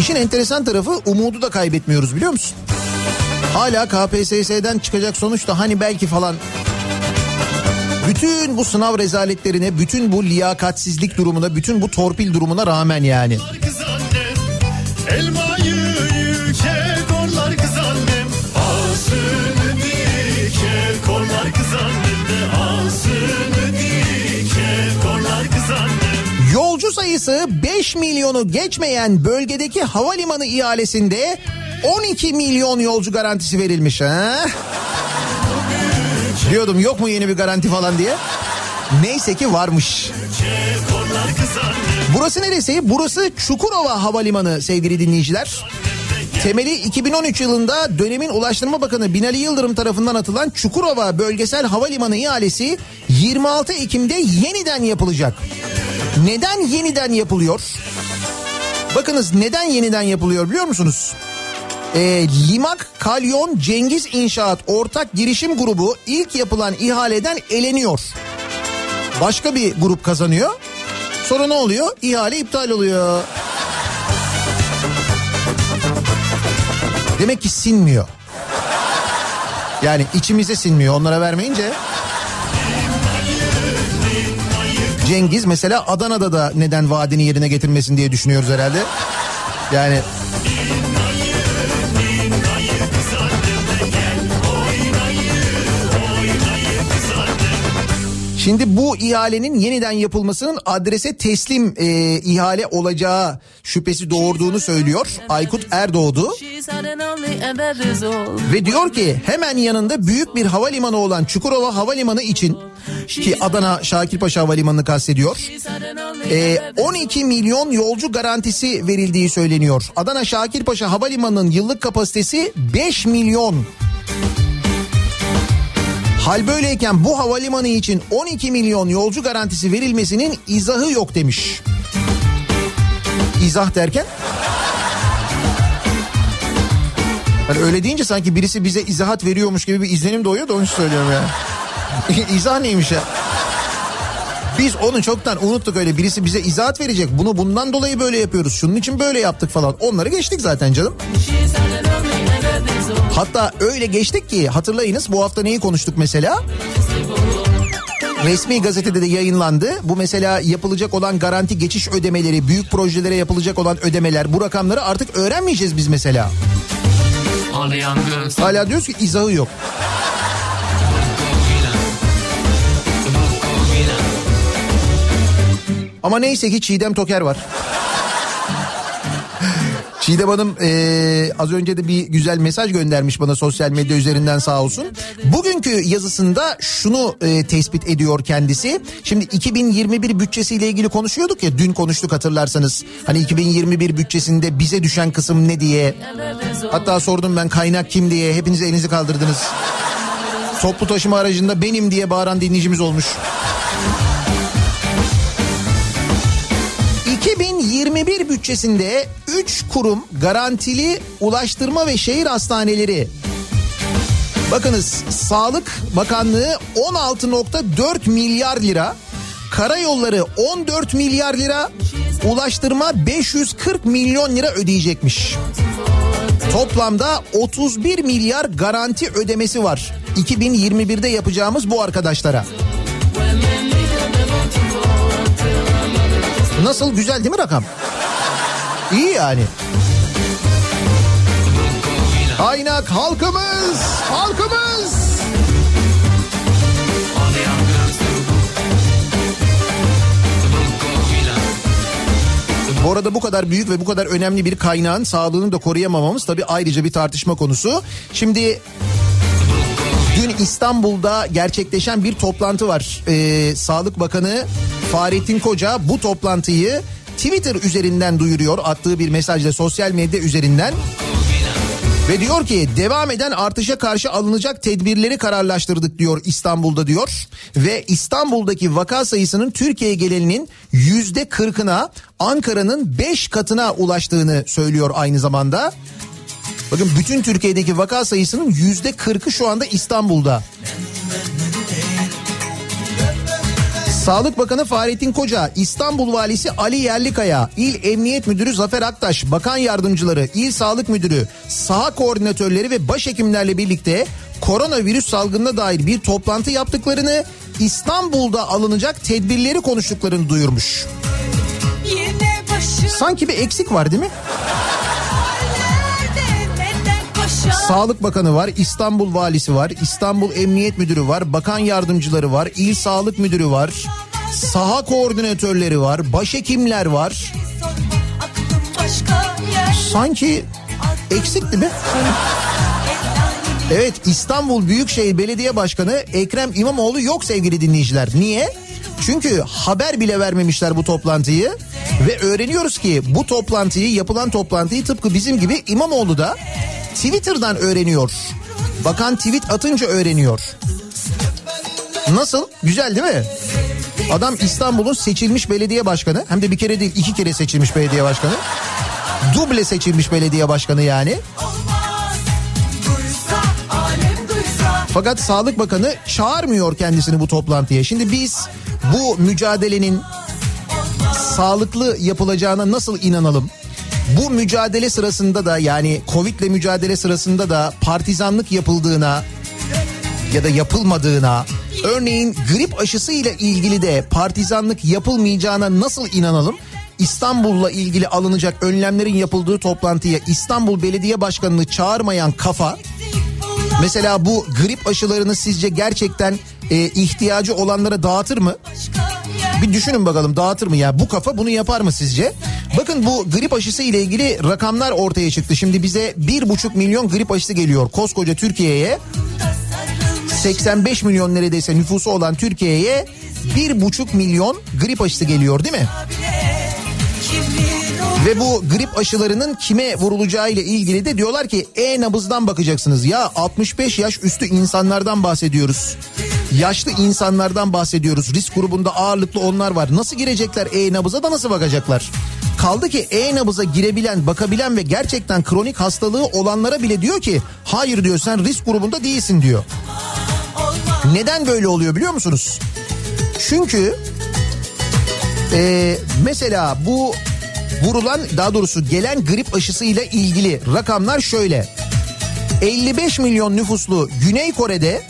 [0.00, 2.56] İşin enteresan tarafı umudu da kaybetmiyoruz biliyor musun?
[3.54, 6.36] Hala KPSS'den çıkacak sonuçta hani belki falan
[8.08, 13.38] bütün bu sınav rezaletlerine, bütün bu liyakatsizlik durumuna, bütün bu torpil durumuna rağmen yani.
[26.92, 31.38] Sayısı 5 milyonu geçmeyen bölgedeki havalimanı ihalesinde
[31.84, 34.46] 12 milyon yolcu garantisi verilmiş ha?
[36.50, 38.14] Diyordum yok mu yeni bir garanti falan diye.
[39.02, 40.10] Neyse ki varmış.
[42.18, 42.80] Burası neresi?
[42.82, 45.64] Burası Çukurova Havalimanı sevgili dinleyiciler.
[46.42, 53.72] Temeli 2013 yılında dönemin Ulaştırma Bakanı Binali Yıldırım tarafından atılan Çukurova Bölgesel Havalimanı ihalesi 26
[53.72, 55.34] Ekim'de yeniden yapılacak.
[56.24, 57.60] Neden yeniden yapılıyor?
[58.94, 61.12] Bakınız neden yeniden yapılıyor biliyor musunuz?
[61.94, 68.00] E, Limak Kalyon Cengiz İnşaat Ortak Girişim Grubu ilk yapılan ihaleden eleniyor.
[69.20, 70.50] Başka bir grup kazanıyor.
[71.24, 71.88] Sonra ne oluyor?
[72.02, 73.22] İhale iptal oluyor.
[77.18, 78.08] Demek ki sinmiyor.
[79.82, 81.72] Yani içimize sinmiyor onlara vermeyince.
[85.10, 88.78] Cengiz mesela Adana'da da neden vaadini yerine getirmesin diye düşünüyoruz herhalde.
[89.74, 90.00] Yani
[98.44, 101.86] Şimdi bu ihalenin yeniden yapılmasının adrese teslim e,
[102.20, 106.30] ihale olacağı şüphesi doğurduğunu söylüyor Aykut Erdoğdu.
[108.52, 112.58] Ve diyor ki hemen yanında büyük bir havalimanı olan Çukurova Havalimanı için
[113.08, 115.36] ki Adana Şakirpaşa Havalimanı'nı kastediyor.
[116.30, 119.90] E, 12 milyon yolcu garantisi verildiği söyleniyor.
[119.96, 123.66] Adana Şakirpaşa Havalimanı'nın yıllık kapasitesi 5 milyon.
[126.20, 131.62] Hal böyleyken bu havalimanı için 12 milyon yolcu garantisi verilmesinin izahı yok demiş.
[133.46, 134.06] İzah derken?
[137.46, 141.08] Hani öyle deyince sanki birisi bize izahat veriyormuş gibi bir izlenim doğuyor da onu söylüyorum
[141.12, 141.28] yani.
[142.36, 143.00] İzah neymiş ya?
[144.58, 147.08] Biz onu çoktan unuttuk öyle birisi bize izahat verecek.
[147.12, 148.54] Bunu bundan dolayı böyle yapıyoruz.
[148.54, 149.76] Şunun için böyle yaptık falan.
[149.80, 150.94] Onları geçtik zaten canım.
[153.14, 156.42] Hatta öyle geçtik ki hatırlayınız bu hafta neyi konuştuk mesela?
[158.24, 159.70] Resmi gazetede de yayınlandı.
[159.82, 165.16] Bu mesela yapılacak olan garanti geçiş ödemeleri, büyük projelere yapılacak olan ödemeler bu rakamları artık
[165.16, 166.30] öğrenmeyeceğiz biz mesela.
[168.40, 169.48] Hala diyoruz ki izahı yok.
[176.02, 177.36] Ama neyse ki Çiğdem Toker var.
[180.10, 184.62] Çiğdem Hanım eee, az önce de bir güzel mesaj göndermiş bana sosyal medya üzerinden sağ
[184.62, 184.84] olsun.
[185.24, 188.80] Bugünkü yazısında şunu eee, tespit ediyor kendisi.
[189.04, 192.84] Şimdi 2021 bütçesiyle ilgili konuşuyorduk ya dün konuştuk hatırlarsanız.
[193.06, 195.94] Hani 2021 bütçesinde bize düşen kısım ne diye.
[196.70, 199.38] Hatta sordum ben kaynak kim diye hepiniz elinizi kaldırdınız.
[200.60, 203.04] Toplu taşıma aracında benim diye bağıran dinleyicimiz olmuş.
[208.00, 213.08] 2021 bütçesinde 3 kurum garantili ulaştırma ve şehir hastaneleri
[214.50, 218.96] Bakınız Sağlık Bakanlığı 16.4 milyar lira,
[219.52, 221.70] Karayolları 14 milyar lira,
[222.24, 225.34] Ulaştırma 540 milyon lira ödeyecekmiş.
[226.52, 229.92] Toplamda 31 milyar garanti ödemesi var.
[230.16, 232.44] 2021'de yapacağımız bu arkadaşlara.
[236.62, 237.64] Nasıl güzel değil mi rakam?
[238.92, 239.42] İyi yani.
[242.36, 245.10] Kaynak halkımız, halkımız.
[252.84, 256.44] Bu arada bu kadar büyük ve bu kadar önemli bir kaynağın sağlığını da koruyamamamız tabii
[256.44, 257.82] ayrıca bir tartışma konusu.
[258.12, 258.60] Şimdi
[260.16, 263.04] dün İstanbul'da gerçekleşen bir toplantı var.
[263.08, 264.46] Ee, Sağlık Bakanı
[264.92, 266.82] Fahrettin Koca bu toplantıyı
[267.20, 270.74] Twitter üzerinden duyuruyor attığı bir mesajla sosyal medya üzerinden.
[272.08, 277.26] Ve diyor ki devam eden artışa karşı alınacak tedbirleri kararlaştırdık diyor İstanbul'da diyor.
[277.56, 285.72] Ve İstanbul'daki vaka sayısının Türkiye genelinin yüzde kırkına Ankara'nın beş katına ulaştığını söylüyor aynı zamanda.
[286.72, 290.42] Bakın bütün Türkiye'deki vaka sayısının yüzde kırkı şu anda İstanbul'da.
[294.04, 300.28] Sağlık Bakanı Fahrettin Koca, İstanbul Valisi Ali Yerlikaya, İl Emniyet Müdürü Zafer Aktaş, Bakan Yardımcıları,
[300.34, 304.06] İl Sağlık Müdürü, saha koordinatörleri ve başhekimlerle birlikte
[304.40, 307.24] koronavirüs salgınına dair bir toplantı yaptıklarını,
[307.60, 310.86] İstanbul'da alınacak tedbirleri konuştuklarını duyurmuş.
[312.98, 314.10] Sanki bir eksik var değil mi?
[317.48, 323.18] Sağlık Bakanı var, İstanbul Valisi var, İstanbul Emniyet Müdürü var, Bakan Yardımcıları var, İl Sağlık
[323.18, 323.70] Müdürü var,
[324.32, 327.32] saha koordinatörleri var, başhekimler var.
[329.92, 330.44] Sanki
[331.10, 331.70] eksik değil mi?
[333.72, 338.08] Evet İstanbul Büyükşehir Belediye Başkanı Ekrem İmamoğlu yok sevgili dinleyiciler.
[338.14, 338.54] Niye?
[339.00, 341.52] Çünkü haber bile vermemişler bu toplantıyı
[342.06, 346.36] ve öğreniyoruz ki bu toplantıyı yapılan toplantıyı tıpkı bizim gibi İmamoğlu da
[346.94, 348.10] Twitter'dan öğreniyor.
[348.84, 350.40] Bakan tweet atınca öğreniyor.
[352.14, 352.46] Nasıl?
[352.62, 353.22] Güzel değil mi?
[354.12, 358.32] Adam İstanbul'un seçilmiş belediye başkanı hem de bir kere değil iki kere seçilmiş belediye başkanı.
[359.34, 361.16] Duble seçilmiş belediye başkanı yani.
[364.94, 367.84] Fakat Sağlık Bakanı çağırmıyor kendisini bu toplantıya.
[367.84, 368.48] Şimdi biz
[368.94, 370.00] bu mücadelenin
[371.36, 373.50] sağlıklı yapılacağına nasıl inanalım?
[374.16, 379.24] Bu mücadele sırasında da yani Covid'le mücadele sırasında da partizanlık yapıldığına
[380.34, 381.44] ya da yapılmadığına,
[381.84, 386.56] örneğin grip aşısı ile ilgili de partizanlık yapılmayacağına nasıl inanalım?
[386.98, 392.78] İstanbul'la ilgili alınacak önlemlerin yapıldığı toplantıya İstanbul Belediye Başkanı'nı çağırmayan kafa
[393.80, 396.38] Mesela bu grip aşılarını sizce gerçekten
[396.70, 398.56] e, ihtiyacı olanlara dağıtır mı?
[399.62, 400.98] Bir düşünün bakalım dağıtır mı ya?
[400.98, 402.32] Bu kafa bunu yapar mı sizce?
[402.78, 405.56] Bakın bu grip aşısı ile ilgili rakamlar ortaya çıktı.
[405.56, 408.98] Şimdi bize bir buçuk milyon grip aşısı geliyor koskoca Türkiye'ye.
[410.28, 413.06] 85 milyon neredeyse nüfusu olan Türkiye'ye
[413.56, 415.88] bir buçuk milyon grip aşısı geliyor değil mi?
[418.26, 423.04] Ve bu grip aşılarının kime vurulacağı ile ilgili de diyorlar ki e-nabızdan bakacaksınız.
[423.04, 425.96] Ya 65 yaş üstü insanlardan bahsediyoruz.
[426.58, 428.34] Yaşlı insanlardan bahsediyoruz.
[428.34, 429.88] Risk grubunda ağırlıklı onlar var.
[429.96, 432.10] Nasıl girecekler e-nabıza da nasıl bakacaklar?
[432.58, 438.18] Kaldı ki e-nabıza girebilen, bakabilen ve gerçekten kronik hastalığı olanlara bile diyor ki hayır diyor
[438.18, 439.64] sen risk grubunda değilsin diyor.
[441.12, 442.58] Neden böyle oluyor biliyor musunuz?
[443.38, 443.96] Çünkü
[445.52, 447.14] ee, mesela bu
[447.82, 451.68] vurulan daha doğrusu gelen grip aşısı ile ilgili rakamlar şöyle.
[452.62, 455.02] 55 milyon nüfuslu Güney Kore'de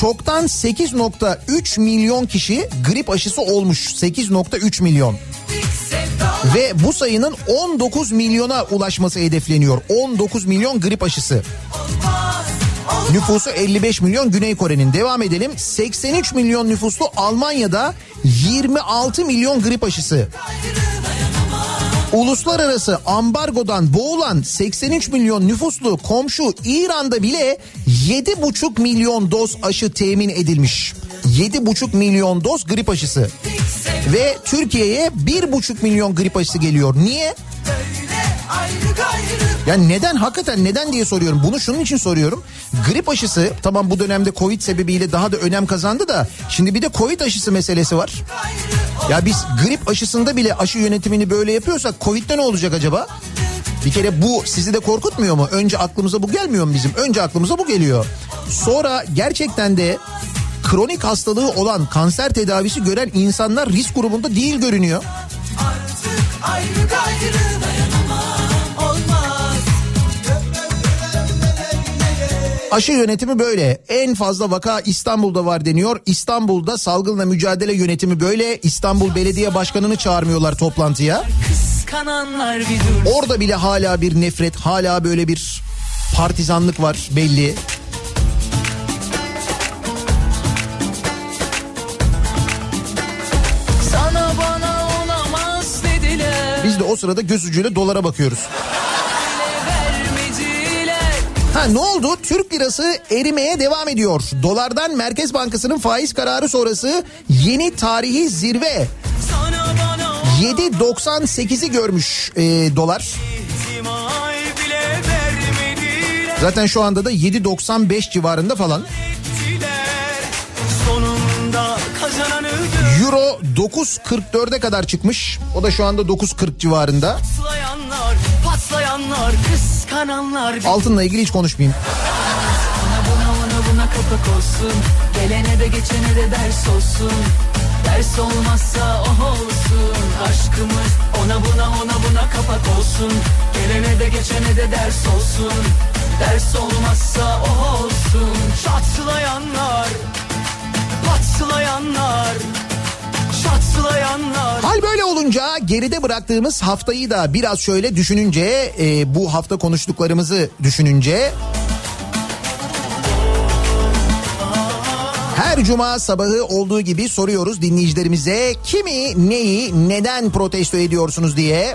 [0.00, 3.94] çoktan 8.3 milyon kişi grip aşısı olmuş.
[3.94, 5.16] 8.3 milyon.
[6.54, 9.82] Ve bu sayının 19 milyona ulaşması hedefleniyor.
[9.88, 11.42] 19 milyon grip aşısı.
[13.12, 14.92] Nüfusu 55 milyon Güney Kore'nin.
[14.92, 15.52] Devam edelim.
[15.56, 17.94] 83 milyon nüfuslu Almanya'da
[18.24, 20.28] 26 milyon grip aşısı.
[22.12, 27.58] Uluslararası ambargodan boğulan 83 milyon nüfuslu komşu İran'da bile
[28.08, 30.94] 7,5 milyon doz aşı temin edilmiş.
[31.24, 33.30] 7,5 milyon doz grip aşısı.
[34.12, 36.96] Ve Türkiye'ye 1,5 milyon grip aşısı geliyor.
[36.96, 37.34] Niye?
[39.66, 41.42] Yani neden hakikaten neden diye soruyorum.
[41.44, 42.42] Bunu şunun için soruyorum.
[42.88, 46.90] Grip aşısı tamam bu dönemde Covid sebebiyle daha da önem kazandı da şimdi bir de
[46.94, 48.12] Covid aşısı meselesi var.
[49.10, 53.06] Ya biz grip aşısında bile aşı yönetimini böyle yapıyorsak Covid'de ne olacak acaba?
[53.84, 55.48] Bir kere bu sizi de korkutmuyor mu?
[55.52, 56.94] Önce aklımıza bu gelmiyor mu bizim?
[56.94, 58.06] Önce aklımıza bu geliyor.
[58.50, 59.98] Sonra gerçekten de
[60.62, 65.04] kronik hastalığı olan kanser tedavisi gören insanlar risk grubunda değil görünüyor.
[66.42, 67.59] ayrı gayrı
[72.70, 73.80] Aşı yönetimi böyle.
[73.88, 76.00] En fazla vaka İstanbul'da var deniyor.
[76.06, 78.58] İstanbul'da salgınla mücadele yönetimi böyle.
[78.58, 81.24] İstanbul Belediye Başkanı'nı çağırmıyorlar toplantıya.
[83.14, 85.62] Orada bile hala bir nefret, hala böyle bir
[86.16, 87.54] partizanlık var belli.
[96.64, 98.38] Biz de o sırada göz ucuyla dolara bakıyoruz.
[101.60, 102.16] Ha ne oldu?
[102.22, 104.22] Türk lirası erimeye devam ediyor.
[104.42, 108.86] Dolardan Merkez Bankası'nın faiz kararı sonrası yeni tarihi zirve
[109.30, 112.42] Sana bana 7.98'i görmüş e,
[112.76, 113.14] dolar.
[116.40, 118.82] Zaten şu anda da 7.95 civarında falan.
[123.02, 125.38] Euro 9.44'e kadar çıkmış.
[125.56, 127.18] O da şu anda 9.40 civarında.
[127.38, 129.69] Patlayanlar, patlayanlar, kıskananlar.
[130.00, 131.78] Bir Altınla ilgili hiç konuşmayayım.
[132.86, 134.72] Ona buna ona buna kapak olsun.
[135.14, 137.12] Gelene de geçene de ders olsun.
[137.84, 140.04] Ders olmazsa oh olsun.
[140.28, 140.92] Aşkımız
[141.24, 143.12] ona buna ona buna kapak olsun.
[143.54, 145.64] Gelene de geçene de ders olsun.
[146.20, 148.36] Ders olmazsa oh olsun.
[148.64, 149.88] Çatlayanlar,
[151.06, 152.34] patlayanlar.
[154.62, 161.32] Hal böyle olunca geride bıraktığımız haftayı da biraz şöyle düşününce e, bu hafta konuştuklarımızı düşününce
[165.36, 171.74] her cuma sabahı olduğu gibi soruyoruz dinleyicilerimize kimi neyi neden protesto ediyorsunuz diye.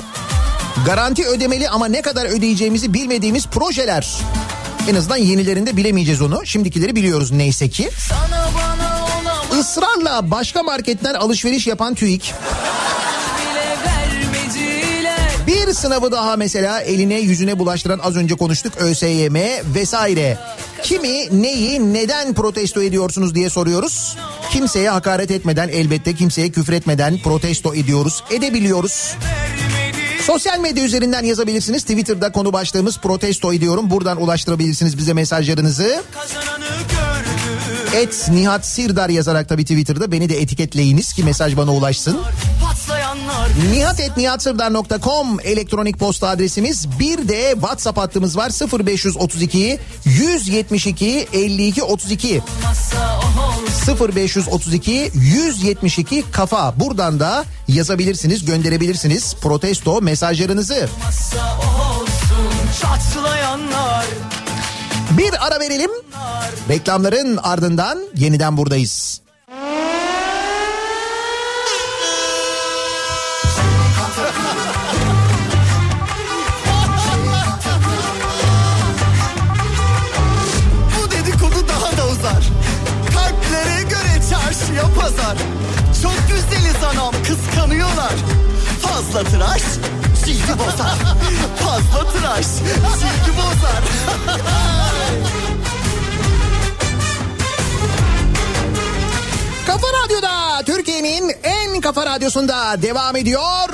[0.85, 4.17] Garanti ödemeli ama ne kadar ödeyeceğimizi bilmediğimiz projeler.
[4.89, 6.45] En azından yenilerinde bilemeyeceğiz onu.
[6.45, 7.89] Şimdikileri biliyoruz neyse ki.
[8.09, 8.84] Sana bana
[9.65, 12.33] Israrla başka marketten alışveriş yapan TÜİK.
[15.47, 19.35] Bir sınavı daha mesela eline yüzüne bulaştıran az önce konuştuk ÖSYM
[19.75, 20.37] vesaire.
[20.83, 24.17] Kimi neyi neden protesto ediyorsunuz diye soruyoruz.
[24.51, 29.15] Kimseye hakaret etmeden elbette kimseye küfür etmeden protesto ediyoruz edebiliyoruz.
[30.21, 31.81] Sosyal medya üzerinden yazabilirsiniz.
[31.81, 33.89] Twitter'da konu başlığımız protesto ediyorum.
[33.89, 36.03] Buradan ulaştırabilirsiniz bize mesajlarınızı.
[36.11, 37.04] Kazananı.
[37.95, 42.17] Et Nihat Sirdar yazarak tabii Twitter'da beni de etiketleyiniz ki mesaj bana ulaşsın.
[43.71, 46.99] Nihatetnihatsırdar.com elektronik posta adresimiz.
[46.99, 54.13] Bir de WhatsApp hattımız var 0532 172 52 32 Masa oh olsun.
[54.13, 56.79] 0532 172 kafa.
[56.79, 60.89] Buradan da yazabilirsiniz, gönderebilirsiniz protesto mesajlarınızı.
[61.61, 62.81] Oh olsun.
[62.81, 64.05] Çatlayanlar.
[65.17, 65.91] Bir ara verelim.
[66.69, 69.21] Reklamların ardından yeniden buradayız.
[80.97, 82.43] Bu dedikodu daha da uzar.
[83.13, 85.37] Kalplere göre çarşıya pazar.
[86.03, 88.13] Çok güzeliz anam kıskanıyorlar.
[88.81, 89.61] Fazla tıraş
[90.25, 90.95] cildi bozar.
[91.59, 93.83] Fazla tıraş cildi bozar.
[99.67, 103.69] Kafa Radyo'da Türkiye'nin en kafa radyosunda devam ediyor.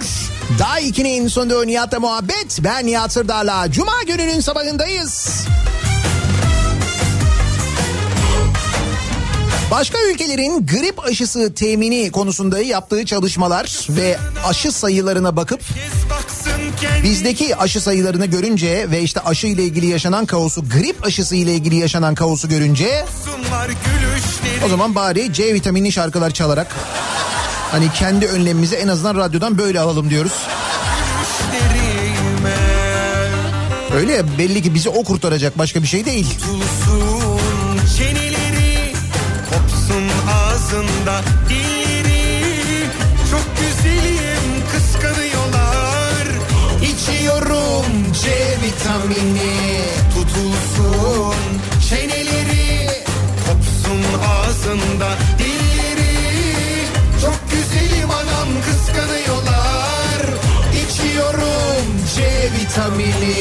[0.59, 2.59] Day 2'nin sunduğu Nihat'la muhabbet.
[2.63, 5.45] Ben Nihat Sırdar'la Cuma gününün sabahındayız.
[9.71, 15.61] Başka ülkelerin grip aşısı temini konusunda yaptığı çalışmalar ve aşı sayılarına bakıp
[17.03, 21.75] bizdeki aşı sayılarını görünce ve işte aşı ile ilgili yaşanan kaosu, grip aşısı ile ilgili
[21.75, 23.05] yaşanan kaosu görünce
[24.65, 26.75] o zaman bari C vitaminli şarkılar çalarak
[27.71, 30.33] hani kendi önlemimizi en azından radyodan böyle alalım diyoruz.
[33.95, 36.27] Öyle ya belli ki bizi o kurtaracak başka bir şey değil.
[36.39, 37.39] Tutulsun
[37.97, 38.93] çeneleri
[39.49, 41.70] Kopsun ağzında dilleri
[47.01, 48.29] İçiyorum C
[48.61, 49.81] vitamini
[50.13, 51.35] Tutulsun
[51.89, 52.87] çeneleri
[53.45, 56.85] Kopsun ağzında dilleri
[57.21, 60.21] Çok güzelim anam kıskanıyorlar
[60.85, 61.85] İçiyorum
[62.15, 62.21] C
[62.53, 63.35] vitamini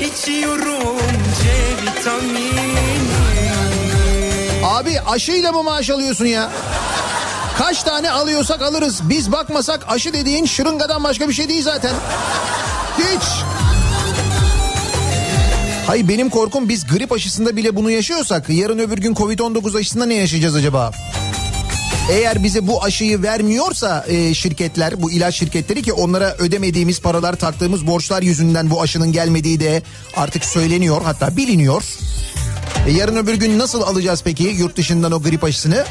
[0.00, 0.98] İçiyorum
[1.42, 1.50] C
[1.82, 3.00] vitamini
[4.64, 6.50] Abi aşıyla mı maaş alıyorsun ya?
[7.58, 9.00] Kaç tane alıyorsak alırız.
[9.02, 11.92] Biz bakmasak aşı dediğin şırıngadan başka bir şey değil zaten.
[12.98, 13.22] Hiç.
[15.86, 20.14] Hayır benim korkum biz grip aşısında bile bunu yaşıyorsak yarın öbür gün Covid-19 aşısında ne
[20.14, 20.92] yaşayacağız acaba?
[22.10, 27.86] Eğer bize bu aşıyı vermiyorsa e, şirketler, bu ilaç şirketleri ki onlara ödemediğimiz paralar, taktığımız
[27.86, 29.82] borçlar yüzünden bu aşının gelmediği de
[30.16, 31.82] artık söyleniyor hatta biliniyor.
[32.86, 35.84] E, yarın öbür gün nasıl alacağız peki yurt dışından o grip aşısını?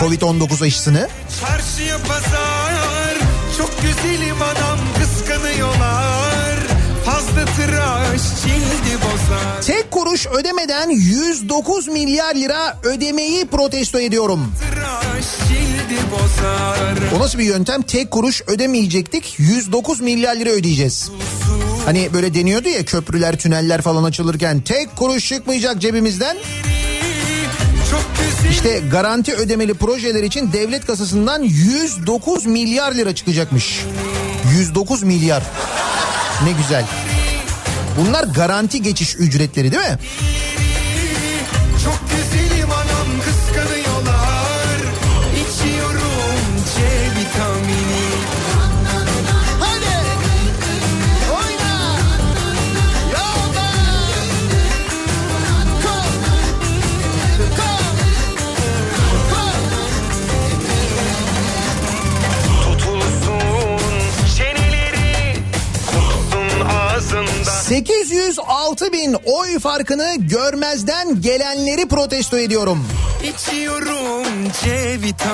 [0.00, 1.08] Covid-19 aşısını?
[1.40, 3.16] Çarşıya pazar
[3.58, 4.78] çok güzelim adam
[7.56, 9.62] tıraş cildi bozar.
[9.62, 14.52] Tek kuruş ödemeden 109 milyar lira ödemeyi protesto ediyorum.
[14.60, 17.16] Tıraş cildi bozar.
[17.16, 17.82] O nasıl bir yöntem?
[17.82, 21.10] Tek kuruş ödemeyecektik 109 milyar lira ödeyeceğiz.
[21.84, 26.36] Hani böyle deniyordu ya köprüler tüneller falan açılırken tek kuruş çıkmayacak cebimizden.
[28.50, 33.80] İşte garanti ödemeli projeler için devlet kasasından 109 milyar lira çıkacakmış.
[34.58, 35.42] 109 milyar.
[36.44, 36.84] Ne güzel.
[38.00, 39.98] Bunlar garanti geçiş ücretleri değil mi?
[67.68, 72.84] 806 bin oy farkını görmezden gelenleri protesto ediyorum.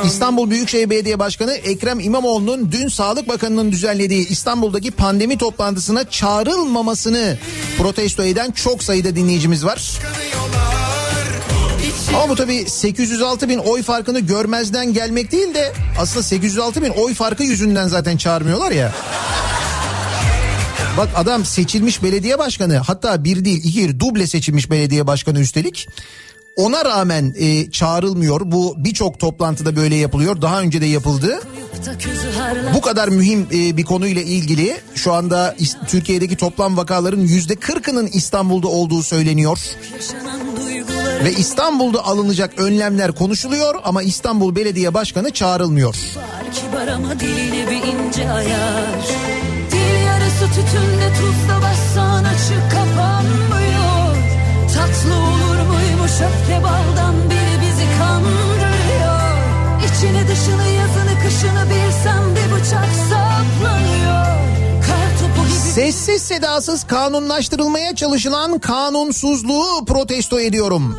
[0.07, 7.39] İstanbul Büyükşehir Belediye Başkanı Ekrem İmamoğlu'nun dün Sağlık Bakanı'nın düzenlediği İstanbul'daki pandemi toplantısına çağrılmamasını
[7.79, 9.99] protesto eden çok sayıda dinleyicimiz var.
[12.15, 17.15] Ama bu tabii 806 bin oy farkını görmezden gelmek değil de aslında 806 bin oy
[17.15, 18.93] farkı yüzünden zaten çağırmıyorlar ya.
[20.97, 25.89] Bak adam seçilmiş belediye başkanı hatta bir değil iki duble seçilmiş belediye başkanı üstelik.
[26.57, 28.41] Ona rağmen e, çağrılmıyor.
[28.45, 30.43] Bu birçok toplantıda böyle yapılıyor.
[30.43, 31.41] Daha önce de yapıldı.
[32.75, 35.57] Bu kadar mühim e, bir konuyla ilgili şu anda
[35.89, 39.59] Türkiye'deki toplam vakaların yüzde kırkının İstanbul'da olduğu söyleniyor.
[41.25, 45.97] Ve İstanbul'da alınacak önlemler konuşuluyor ama İstanbul Belediye Başkanı çağrılmıyor.
[46.95, 49.42] Ama diline bir ince ayar
[50.43, 54.17] Yarısı tütünde tuzla bassan açık kapanmıyor
[54.75, 56.13] Tatlı olur muymuş?
[56.13, 59.23] Öfke baldan biri bizi kandırıyor.
[59.79, 64.43] İçini dışını yazını kışını bilsem bir bıçak saplanıyor.
[65.75, 70.97] Sessiz sedasız kanunlaştırılmaya çalışılan kanunsuzluğu protesto ediyorum.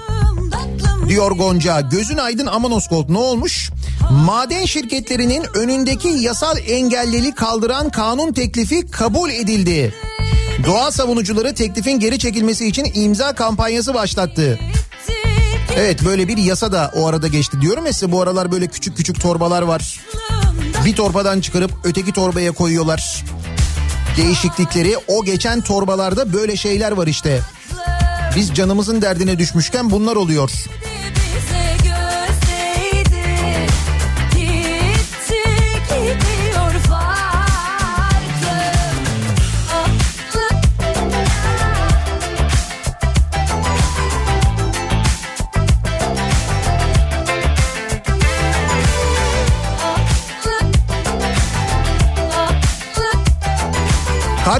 [1.08, 1.82] Diyor Gonca.
[1.82, 3.70] Gözün aydın Amanoscolt ne olmuş?
[4.12, 9.93] Maden şirketlerinin önündeki yasal engelleri kaldıran kanun teklifi kabul edildi.
[10.66, 14.60] Doğa savunucuları teklifin geri çekilmesi için imza kampanyası başlattı.
[15.78, 18.97] Evet böyle bir yasa da o arada geçti diyorum ya size bu aralar böyle küçük
[18.97, 19.99] küçük torbalar var.
[20.86, 23.24] Bir torbadan çıkarıp öteki torbaya koyuyorlar.
[24.18, 27.41] Değişiklikleri o geçen torbalarda böyle şeyler var işte.
[28.36, 30.51] Biz canımızın derdine düşmüşken bunlar oluyor.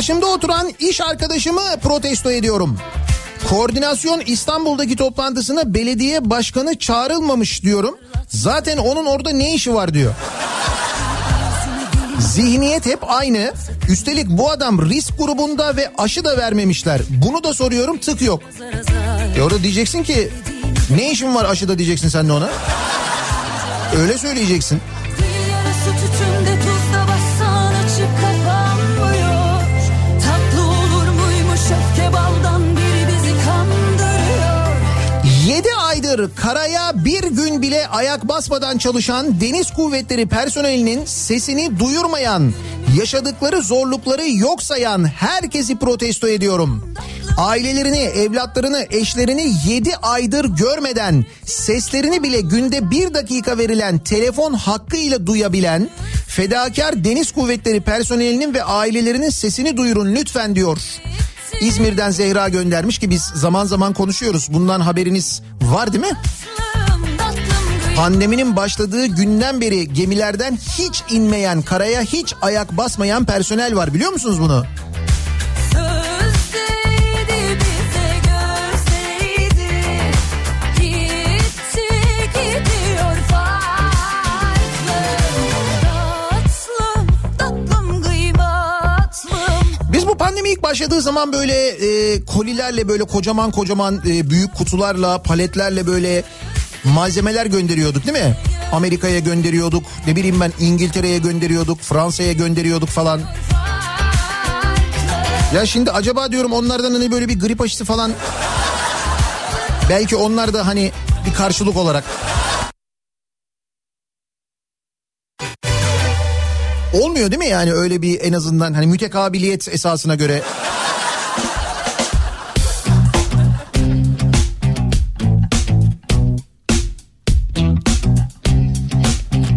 [0.04, 2.80] Karşımda oturan iş arkadaşımı protesto ediyorum.
[3.49, 7.97] Koordinasyon İstanbul'daki toplantısına belediye başkanı çağrılmamış diyorum.
[8.28, 10.14] Zaten onun orada ne işi var diyor.
[12.20, 13.54] Zihniyet hep aynı.
[13.89, 17.01] Üstelik bu adam risk grubunda ve aşı da vermemişler.
[17.10, 18.43] Bunu da soruyorum tık yok.
[19.38, 20.30] E orada diyeceksin ki
[20.95, 22.49] ne işin var aşıda diyeceksin sen de ona.
[23.97, 24.82] Öyle söyleyeceksin.
[36.14, 42.53] 7 aydır karaya bir gün bile ayak basmadan çalışan deniz kuvvetleri personelinin sesini duyurmayan,
[42.99, 46.93] yaşadıkları zorlukları yok sayan herkesi protesto ediyorum.
[47.38, 55.89] Ailelerini, evlatlarını, eşlerini 7 aydır görmeden seslerini bile günde bir dakika verilen telefon hakkıyla duyabilen
[56.28, 60.78] fedakar deniz kuvvetleri personelinin ve ailelerinin sesini duyurun lütfen diyor.
[61.62, 64.47] İzmir'den Zehra göndermiş ki biz zaman zaman konuşuyoruz.
[64.54, 66.18] Bundan haberiniz var değil mi?
[67.95, 74.41] Pandeminin başladığı günden beri gemilerden hiç inmeyen, karaya hiç ayak basmayan personel var biliyor musunuz
[74.41, 74.66] bunu?
[90.62, 96.24] Başladığı zaman böyle e, kolilerle böyle kocaman kocaman e, büyük kutularla paletlerle böyle
[96.84, 98.38] malzemeler gönderiyorduk değil mi?
[98.72, 103.22] Amerika'ya gönderiyorduk ne bileyim ben İngiltere'ye gönderiyorduk Fransa'ya gönderiyorduk falan.
[105.56, 108.12] Ya şimdi acaba diyorum onlardan hani böyle bir grip aşısı falan
[109.89, 110.91] belki onlar da hani
[111.26, 112.04] bir karşılık olarak
[116.94, 117.48] Olmuyor değil mi?
[117.48, 120.41] Yani öyle bir en azından hani mütekabiliyet esasına göre.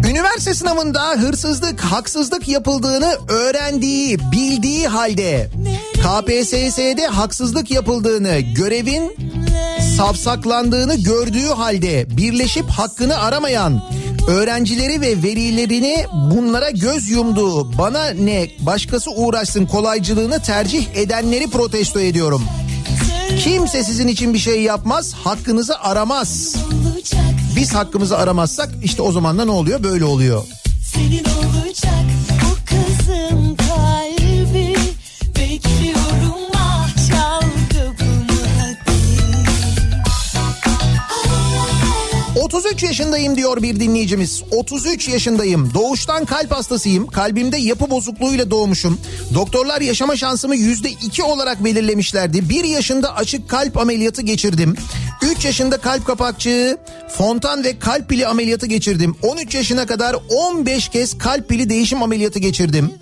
[0.09, 5.49] Üniversite sınavında hırsızlık, haksızlık yapıldığını öğrendiği, bildiği halde
[5.93, 9.15] KPSS'de haksızlık yapıldığını, görevin
[9.97, 13.81] savsaklandığını gördüğü halde birleşip hakkını aramayan
[14.27, 22.43] öğrencileri ve velilerini bunlara göz yumduğu bana ne başkası uğraşsın kolaycılığını tercih edenleri protesto ediyorum.
[23.43, 26.55] Kimse sizin için bir şey yapmaz, hakkınızı aramaz.
[27.55, 29.83] Biz hakkımızı aramazsak işte o zaman da ne oluyor?
[29.83, 30.43] Böyle oluyor.
[42.77, 44.43] 33 yaşındayım diyor bir dinleyicimiz.
[44.51, 45.73] 33 yaşındayım.
[45.73, 47.07] Doğuştan kalp hastasıyım.
[47.07, 48.99] Kalbimde yapı bozukluğuyla doğmuşum.
[49.33, 52.49] Doktorlar yaşama şansımı %2 olarak belirlemişlerdi.
[52.49, 54.75] 1 yaşında açık kalp ameliyatı geçirdim.
[55.21, 56.77] 3 yaşında kalp kapakçığı,
[57.09, 59.15] fontan ve kalp pili ameliyatı geçirdim.
[59.21, 62.93] 13 yaşına kadar 15 kez kalp pili değişim ameliyatı geçirdim.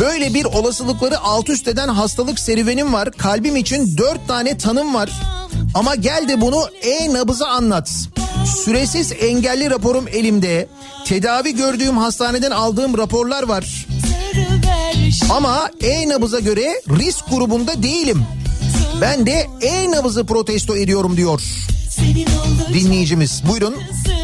[0.00, 3.10] Böyle bir olasılıkları alt üst eden hastalık serüvenim var.
[3.10, 5.10] Kalbim için dört tane tanım var.
[5.74, 7.90] Ama gel de bunu e-nabıza anlat.
[8.64, 10.68] Süresiz engelli raporum elimde.
[11.04, 13.86] Tedavi gördüğüm hastaneden aldığım raporlar var.
[15.30, 18.22] Ama e-nabıza göre risk grubunda değilim.
[19.00, 21.40] Ben de e-nabızı protesto ediyorum diyor
[22.74, 23.42] dinleyicimiz.
[23.48, 23.74] Buyurun.
[23.74, 24.23] kızın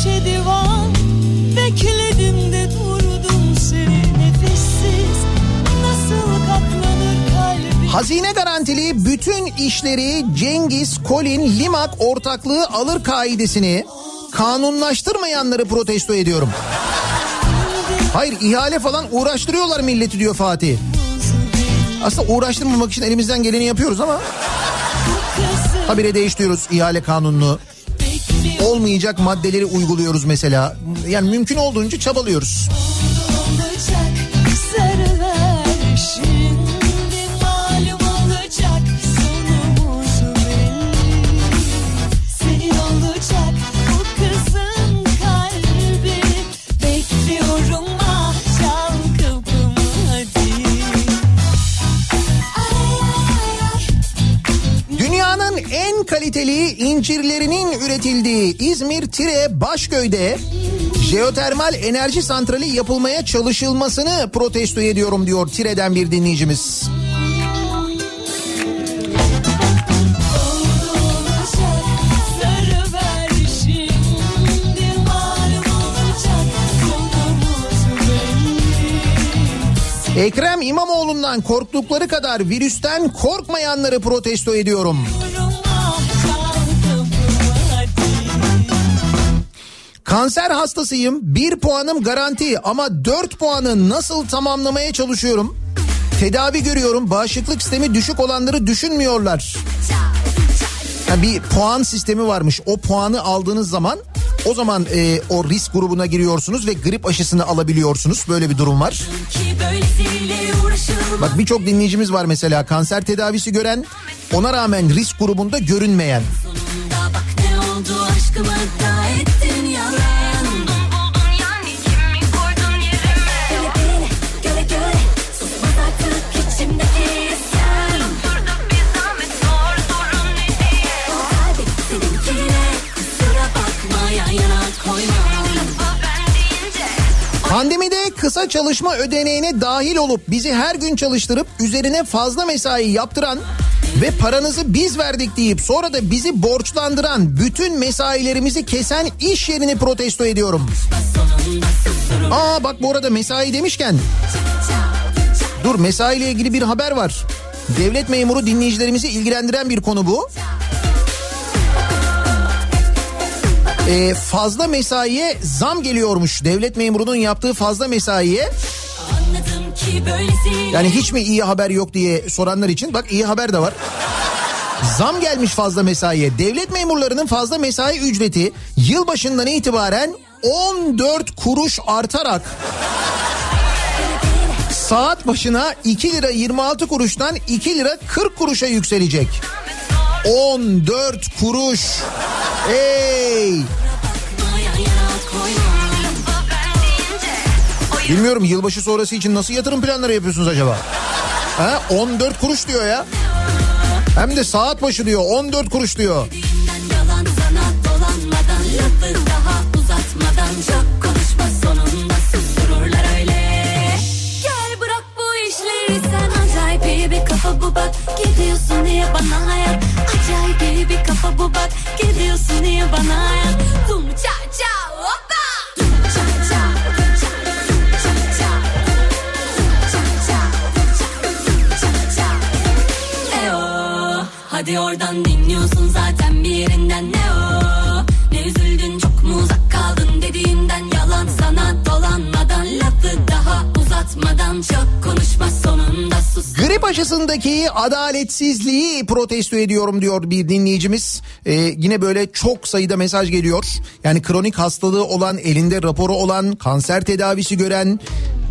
[0.00, 0.94] el pençe divan
[1.56, 5.18] Bekledim de durdum seni nefessiz
[5.82, 13.84] Nasıl katlanır kalbim Hazine garantili bütün işleri Cengiz, Kolin, Limak ortaklığı alır kaidesini
[14.32, 16.50] kanunlaştırmayanları protesto ediyorum.
[18.12, 20.78] Hayır ihale falan uğraştırıyorlar milleti diyor Fatih.
[22.04, 24.20] Aslında uğraştırmamak için elimizden geleni yapıyoruz ama
[25.86, 27.58] habire değiştiriyoruz ihale kanununu.
[28.64, 30.76] Olmayacak maddeleri uyguluyoruz mesela.
[31.08, 32.68] Yani mümkün olduğunca çabalıyoruz.
[56.30, 60.38] Kaliteli incirlerinin üretildiği İzmir Tire Başköy'de
[61.10, 66.88] jeotermal enerji santrali yapılmaya çalışılmasını protesto ediyorum diyor Tire'den bir dinleyicimiz.
[80.16, 84.98] Ekrem İmamoğlu'ndan korktukları kadar virüsten korkmayanları protesto ediyorum.
[90.10, 91.18] Kanser hastasıyım.
[91.22, 95.56] Bir puanım garanti ama dört puanı nasıl tamamlamaya çalışıyorum?
[96.20, 97.10] Tedavi görüyorum.
[97.10, 99.56] Bağışıklık sistemi düşük olanları düşünmüyorlar.
[101.08, 102.60] Ha, bir puan sistemi varmış.
[102.66, 103.98] O puanı aldığınız zaman
[104.46, 108.24] o zaman e, o risk grubuna giriyorsunuz ve grip aşısını alabiliyorsunuz.
[108.28, 109.02] Böyle bir durum var.
[111.20, 113.84] Bak birçok dinleyicimiz var mesela kanser tedavisi gören
[114.32, 116.22] ona rağmen risk grubunda görünmeyen.
[117.14, 117.39] bak
[117.80, 120.46] oldu aşkımı da ettin yalan.
[120.92, 123.40] Buldun yani kimi koydun yerime?
[123.50, 124.08] Beni beni
[124.42, 124.96] göre göre
[125.38, 131.00] susmaz artık içimdeki isyan Dur da bir zahmet sor sorun ne diye?
[131.08, 132.62] Kalbim seninkine
[132.94, 135.14] kusura bakma yan yana koyma.
[137.48, 143.38] Pandemide kısa çalışma ödeneğine dahil olup bizi her gün çalıştırıp üzerine fazla mesai yaptıran
[143.96, 150.24] ve paranızı biz verdik deyip sonra da bizi borçlandıran bütün mesailerimizi kesen iş yerini protesto
[150.26, 150.70] ediyorum.
[152.30, 153.98] Aa bak bu arada mesai demişken
[155.64, 157.26] dur mesaiyle ilgili bir haber var.
[157.78, 160.28] Devlet memuru dinleyicilerimizi ilgilendiren bir konu bu.
[163.88, 166.44] Ee, fazla mesaiye zam geliyormuş.
[166.44, 168.50] Devlet memurunun yaptığı fazla mesaiye
[170.72, 173.74] yani hiç mi iyi haber yok diye soranlar için bak iyi haber de var.
[174.98, 176.38] Zam gelmiş fazla mesaiye.
[176.38, 182.42] Devlet memurlarının fazla mesai ücreti yılbaşından itibaren 14 kuruş artarak
[184.90, 189.28] saat başına 2 lira 26 kuruştan 2 lira 40 kuruşa yükselecek.
[190.24, 191.80] 14 kuruş.
[192.68, 193.54] Hey!
[198.10, 200.78] Bilmiyorum yılbaşı sonrası için nasıl yatırım planları yapıyorsunuz acaba?
[201.58, 201.82] Ha?
[201.90, 203.06] 14 kuruş diyor ya.
[204.14, 206.26] Hem de saat başı diyor 14 kuruş diyor.
[218.24, 219.84] Gidiyorsun diye bana hayat?
[220.08, 221.70] Acayip bir kafa bu bak.
[222.02, 223.60] Gidiyorsun diye bana hayat?
[223.88, 224.79] Tum ça ça
[234.60, 237.12] Hadi oradan dinliyorsun zaten bir yerinden.
[237.12, 237.49] Ne o
[244.16, 251.22] daha uzatmadan Çok konuşma sonunda sus Grip aşısındaki adaletsizliği protesto ediyorum diyor bir dinleyicimiz.
[251.46, 253.64] Ee, yine böyle çok sayıda mesaj geliyor.
[254.04, 258.00] Yani kronik hastalığı olan, elinde raporu olan, kanser tedavisi gören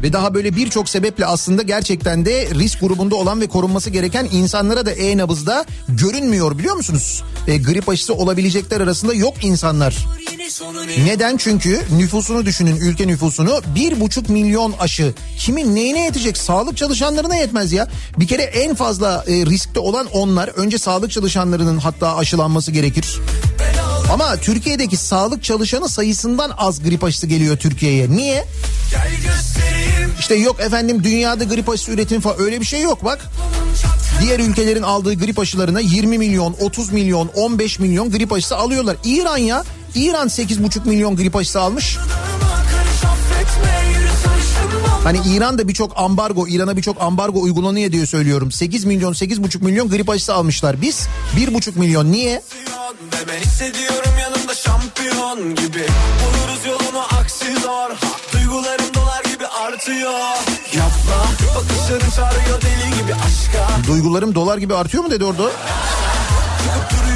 [0.04, 4.86] ve daha böyle birçok sebeple aslında gerçekten de risk grubunda olan ve korunması gereken insanlara
[4.86, 7.24] da e-nabızda görünmüyor biliyor musunuz?
[7.48, 10.06] Ee, grip aşısı olabilecekler arasında yok insanlar.
[11.06, 11.38] Neden?
[11.38, 16.38] Çünkü nüfusunu düşünün ülke nüfusunu bir buçuk milyon aşı kimin neyine yetecek?
[16.38, 17.88] Sağlık çalışanlarına yetmez ya.
[18.20, 20.48] Bir kere en fazla e, riskte olan onlar.
[20.48, 23.20] Önce sağlık çalışanlarının hatta aşılanması gerekir.
[24.14, 28.10] Ama Türkiye'deki sağlık çalışanı sayısından az grip aşısı geliyor Türkiye'ye.
[28.12, 28.46] Niye?
[30.20, 33.20] İşte yok efendim dünyada grip aşısı üretimi falan öyle bir şey yok bak.
[34.22, 38.98] Diğer ülkelerin aldığı grip aşılarına 20 milyon, 30 milyon, 15 milyon grip aşısı alıyorlar.
[39.04, 39.64] İran ya,
[39.96, 41.98] İran 8,5 milyon grip aşısı almış.
[45.04, 48.52] Hani İran da birçok ambargo, İran'a birçok ambargo uygulanıyor diye söylüyorum.
[48.52, 50.82] 8 milyon, 8,5 milyon grip aşısı almışlar.
[50.82, 52.12] Biz 1,5 milyon.
[52.12, 52.42] Niye?
[53.28, 55.86] Ben hissediyorum yanımda şampiyon gibi
[56.22, 57.90] Buluruz yolunu aksi zor
[58.34, 60.20] Duygularım dolar gibi artıyor
[60.74, 61.24] Yapma
[61.56, 65.52] bakışların çağırıyor deli gibi aşka Duygularım dolar gibi artıyor mu dedi orada?
[66.64, 67.09] Çıkıp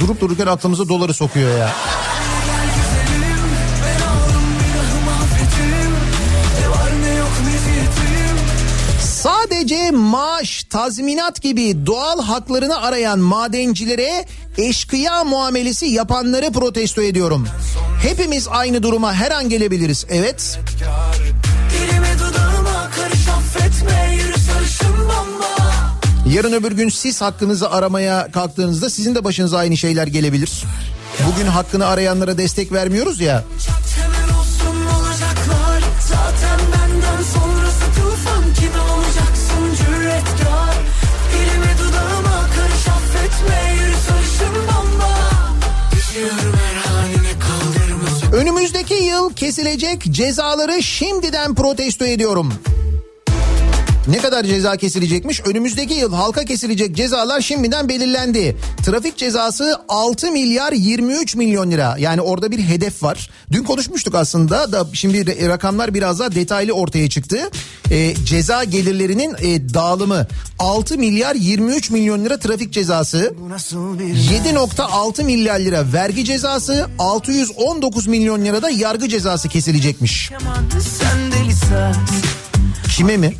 [0.00, 1.70] Durup dururken aklımıza doları sokuyor ya.
[9.00, 14.26] Sadece maaş, tazminat gibi doğal haklarını arayan madencilere
[14.58, 17.48] eşkıya muamelesi yapanları protesto ediyorum.
[18.02, 20.06] Hepimiz aynı duruma her an gelebiliriz.
[20.10, 20.58] Evet.
[26.34, 30.64] Yarın öbür gün siz hakkınızı aramaya kalktığınızda sizin de başınıza aynı şeyler gelebilir.
[31.26, 33.44] Bugün hakkını arayanlara destek vermiyoruz ya.
[48.32, 52.52] Önümüzdeki yıl kesilecek cezaları şimdiden protesto ediyorum.
[54.08, 55.40] Ne kadar ceza kesilecekmiş?
[55.40, 58.56] Önümüzdeki yıl halka kesilecek cezalar şimdiden belirlendi.
[58.84, 61.96] Trafik cezası 6 milyar 23 milyon lira.
[61.98, 63.30] Yani orada bir hedef var.
[63.52, 67.50] Dün konuşmuştuk aslında da şimdi rakamlar biraz daha detaylı ortaya çıktı.
[67.90, 70.26] Ee, ceza gelirlerinin e, dağılımı
[70.58, 73.34] 6 milyar 23 milyon lira trafik cezası.
[73.40, 80.30] Bu nasıl bir 7.6 milyar lira vergi cezası, 619 milyon lira da yargı cezası kesilecekmiş.
[80.30, 81.26] yaman Sen
[82.96, 83.34] Kime mi?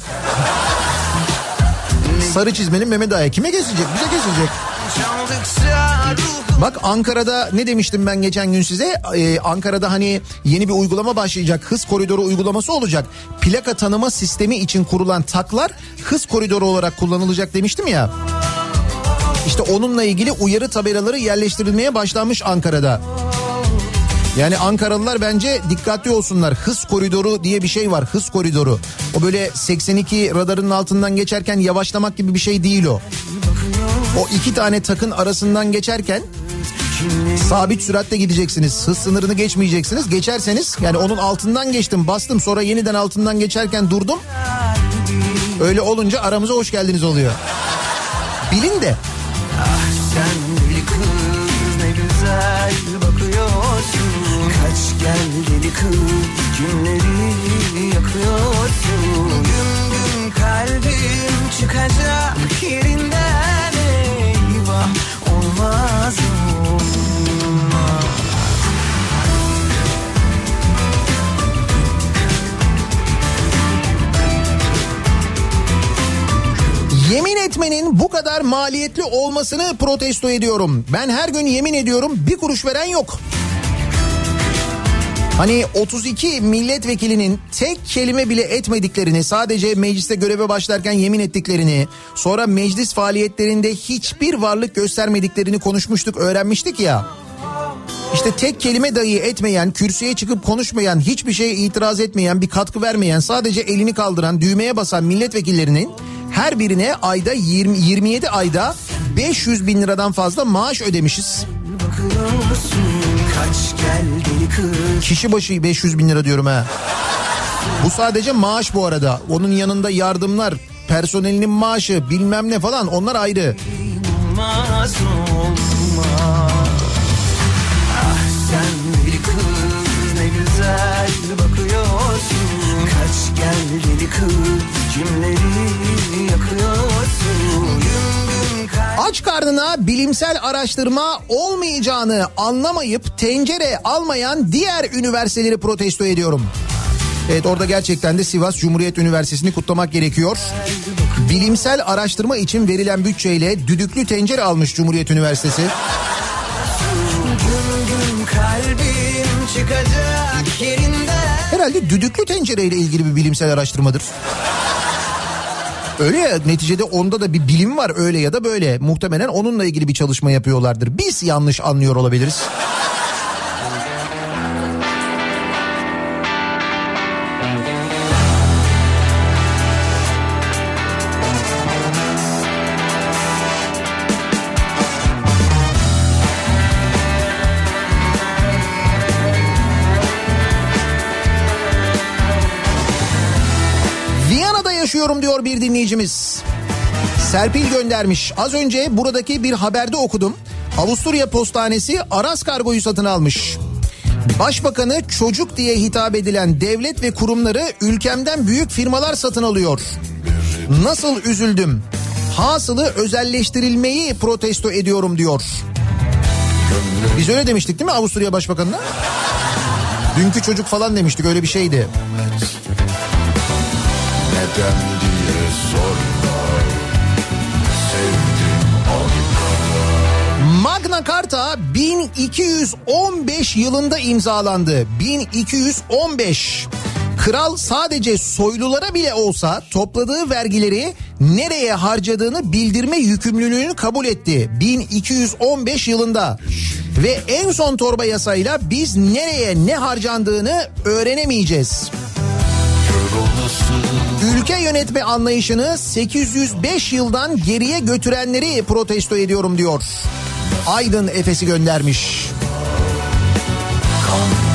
[2.35, 3.87] Sarı çizmenin Mehmet Ağa'ya kime kesilecek?
[3.95, 4.49] Bize kesilecek.
[6.61, 9.03] Bak Ankara'da ne demiştim ben geçen gün size?
[9.17, 11.65] Ee, Ankara'da hani yeni bir uygulama başlayacak.
[11.65, 13.07] Hız koridoru uygulaması olacak.
[13.41, 15.73] Plaka tanıma sistemi için kurulan taklar
[16.05, 18.11] hız koridoru olarak kullanılacak demiştim ya.
[19.47, 23.01] İşte onunla ilgili uyarı tabelaları yerleştirilmeye başlanmış Ankara'da.
[24.37, 26.55] Yani Ankaralılar bence dikkatli olsunlar.
[26.55, 28.05] Hız koridoru diye bir şey var.
[28.05, 28.79] Hız koridoru.
[29.15, 33.01] O böyle 82 radarın altından geçerken yavaşlamak gibi bir şey değil o.
[34.19, 36.23] O iki tane takın arasından geçerken
[37.49, 38.89] sabit süratle gideceksiniz.
[38.89, 40.09] Hız sınırını geçmeyeceksiniz.
[40.09, 44.19] Geçerseniz yani onun altından geçtim bastım sonra yeniden altından geçerken durdum.
[45.61, 47.33] Öyle olunca aramıza hoş geldiniz oluyor.
[48.53, 48.97] Bilin de.
[50.15, 50.29] Sen
[50.71, 51.26] deli
[55.07, 55.97] gel deli kız
[56.59, 64.89] günleri yakıyorsun Gün gün kalbim çıkacak yerinden eyvah
[65.33, 66.17] olmaz
[66.71, 68.05] olmaz
[77.13, 80.85] Yemin etmenin bu kadar maliyetli olmasını protesto ediyorum.
[80.93, 83.19] Ben her gün yemin ediyorum bir kuruş veren yok.
[85.37, 92.95] Hani 32 milletvekilinin tek kelime bile etmediklerini, sadece mecliste göreve başlarken yemin ettiklerini, sonra meclis
[92.95, 97.07] faaliyetlerinde hiçbir varlık göstermediklerini konuşmuştuk, öğrenmiştik ya.
[98.15, 103.21] İşte tek kelime dahi etmeyen, kürsüye çıkıp konuşmayan, hiçbir şeye itiraz etmeyen, bir katkı vermeyen,
[103.21, 105.91] sadece elini kaldıran, düğmeye basan milletvekillerinin
[106.31, 108.75] her birine ayda 20, 27 ayda
[109.17, 111.45] 500 bin liradan fazla maaş ödemişiz.
[111.75, 112.86] Bakıyorsun
[115.01, 116.65] Kişi başı 500 bin lira diyorum ha.
[117.85, 119.21] Bu sadece maaş bu arada.
[119.31, 120.55] Onun yanında yardımlar,
[120.89, 123.57] personelinin maaşı bilmem ne falan onlar ayrı.
[124.37, 124.95] olmaz
[125.37, 126.53] olmaz
[127.97, 128.19] Ah
[128.51, 134.63] sen deli kız ne güzel bakıyorsun Kaç gel deli kız
[134.95, 137.81] kimleri yakıyorsun
[138.99, 146.47] Aç karnına bilimsel araştırma olmayacağını anlamayıp tencere almayan diğer üniversiteleri protesto ediyorum.
[147.33, 150.39] Evet orada gerçekten de Sivas Cumhuriyet Üniversitesi'ni kutlamak gerekiyor.
[151.31, 155.63] Bilimsel araştırma için verilen bütçeyle düdüklü tencere almış Cumhuriyet Üniversitesi.
[161.51, 164.03] Herhalde düdüklü tencereyle ilgili bir bilimsel araştırmadır.
[165.99, 168.79] Öyle ya neticede onda da bir bilim var öyle ya da böyle.
[168.79, 170.99] Muhtemelen onunla ilgili bir çalışma yapıyorlardır.
[170.99, 172.43] Biz yanlış anlıyor olabiliriz.
[195.07, 196.43] Yaşıyorum diyor bir dinleyicimiz.
[197.31, 198.33] Serpil göndermiş.
[198.37, 200.37] Az önce buradaki bir haberde okudum.
[200.79, 203.57] Avusturya Postanesi Aras Kargo'yu satın almış.
[204.39, 209.81] Başbakanı çocuk diye hitap edilen devlet ve kurumları ülkemden büyük firmalar satın alıyor.
[210.83, 211.83] Nasıl üzüldüm.
[212.37, 215.43] Hasılı özelleştirilmeyi protesto ediyorum diyor.
[217.19, 218.81] Biz öyle demiştik değil mi Avusturya Başbakanı'na?
[220.19, 221.87] Dünkü çocuk falan demiştik öyle bir şeydi.
[224.33, 224.96] Neden
[225.73, 226.37] sorma
[227.93, 228.57] Sevdim
[230.63, 234.87] Magna Carta 1215 yılında imzalandı.
[235.01, 236.67] 1215.
[237.25, 244.51] Kral sadece soylulara bile olsa topladığı vergileri nereye harcadığını bildirme yükümlülüğünü kabul etti.
[244.61, 246.39] 1215 yılında.
[247.03, 251.91] Ve en son torba yasayla biz nereye ne harcandığını öğrenemeyeceğiz.
[254.47, 259.83] Ülke yönetme anlayışını 805 yıldan geriye götürenleri protesto ediyorum diyor.
[260.67, 262.31] Aydın Efes'i göndermiş.
[264.07, 264.46] Kör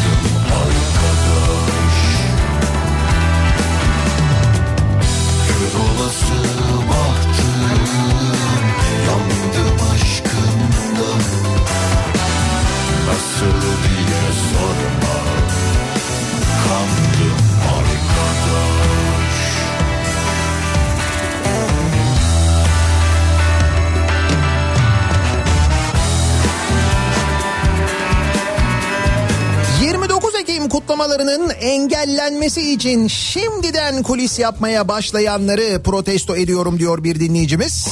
[31.61, 37.87] engellenmesi için şimdiden kulis yapmaya başlayanları protesto ediyorum diyor bir dinleyicimiz.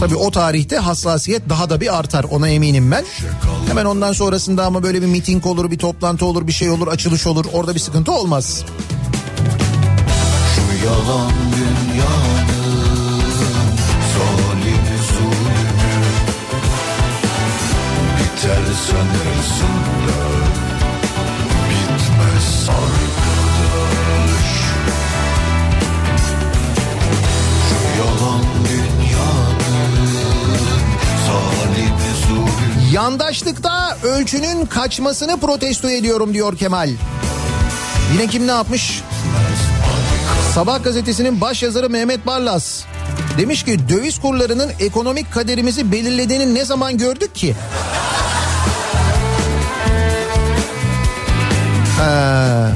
[0.00, 3.04] Tabii o tarihte hassasiyet daha da bir artar ona eminim ben.
[3.68, 7.26] Hemen ondan sonrasında ama böyle bir miting olur, bir toplantı olur, bir şey olur, açılış
[7.26, 7.44] olur.
[7.52, 8.64] Orada bir sıkıntı olmaz.
[10.54, 12.48] Şu yalan dünyanın
[14.14, 15.58] Zalim zulmü
[18.18, 19.97] Biter sanırsın
[32.92, 36.90] Yandaşlıkta ölçünün kaçmasını protesto ediyorum diyor Kemal.
[38.12, 39.02] Yine kim ne yapmış?
[40.54, 42.84] Sabah gazetesinin baş yazarı Mehmet Barlas
[43.38, 47.54] demiş ki döviz kurlarının ekonomik kaderimizi belirlediğini ne zaman gördük ki?
[51.98, 52.70] Ha.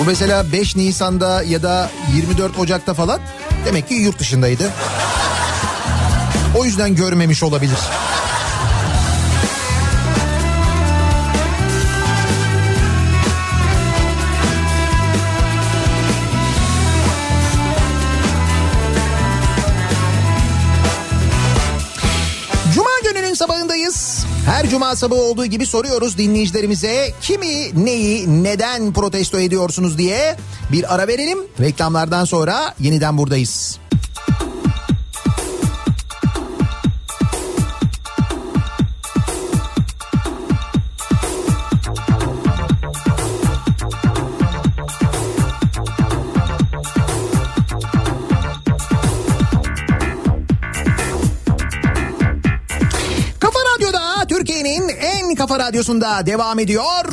[0.00, 3.20] Bu mesela 5 Nisan'da ya da 24 Ocak'ta falan
[3.66, 4.70] demek ki yurt dışındaydı.
[6.58, 7.78] O yüzden görmemiş olabilir.
[24.46, 30.36] Her cuma sabahı olduğu gibi soruyoruz dinleyicilerimize kimi, neyi, neden protesto ediyorsunuz diye
[30.72, 31.38] bir ara verelim.
[31.60, 33.81] Reklamlardan sonra yeniden buradayız.
[55.52, 57.04] Kafa radyosunda devam ediyor.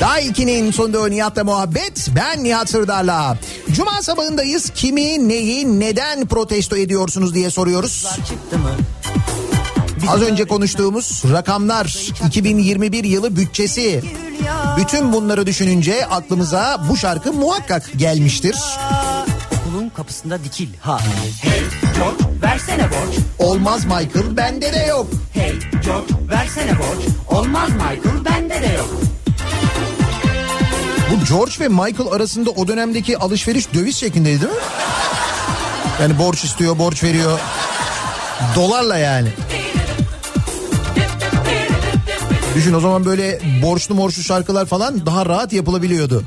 [0.00, 2.08] Daha 2'nin sonunda Nihat'la muhabbet.
[2.16, 3.38] Ben Nihat Sırdar'la.
[3.72, 4.70] Cuma sabahındayız.
[4.70, 8.06] Kimi, neyi, neden protesto ediyorsunuz diye soruyoruz.
[10.08, 14.02] Az önce konuştuğumuz rakamlar, 2021 yılı bütçesi.
[14.76, 18.56] Bütün bunları düşününce aklımıza bu şarkı muhakkak gelmiştir.
[19.60, 21.00] Okulun kapısında dikil ha.
[21.40, 21.62] Hey
[21.96, 23.16] George versene borç.
[23.38, 25.06] Olmaz Michael, bende de yok.
[25.36, 27.06] Hey George versene borç.
[27.28, 28.88] Olmaz Michael bende de yok.
[31.10, 34.58] Bu George ve Michael arasında o dönemdeki alışveriş döviz şeklindeydi değil mi?
[36.02, 37.38] Yani borç istiyor, borç veriyor.
[38.56, 39.28] Dolarla yani.
[42.54, 46.22] Düşün o zaman böyle borçlu morçlu şarkılar falan daha rahat yapılabiliyordu.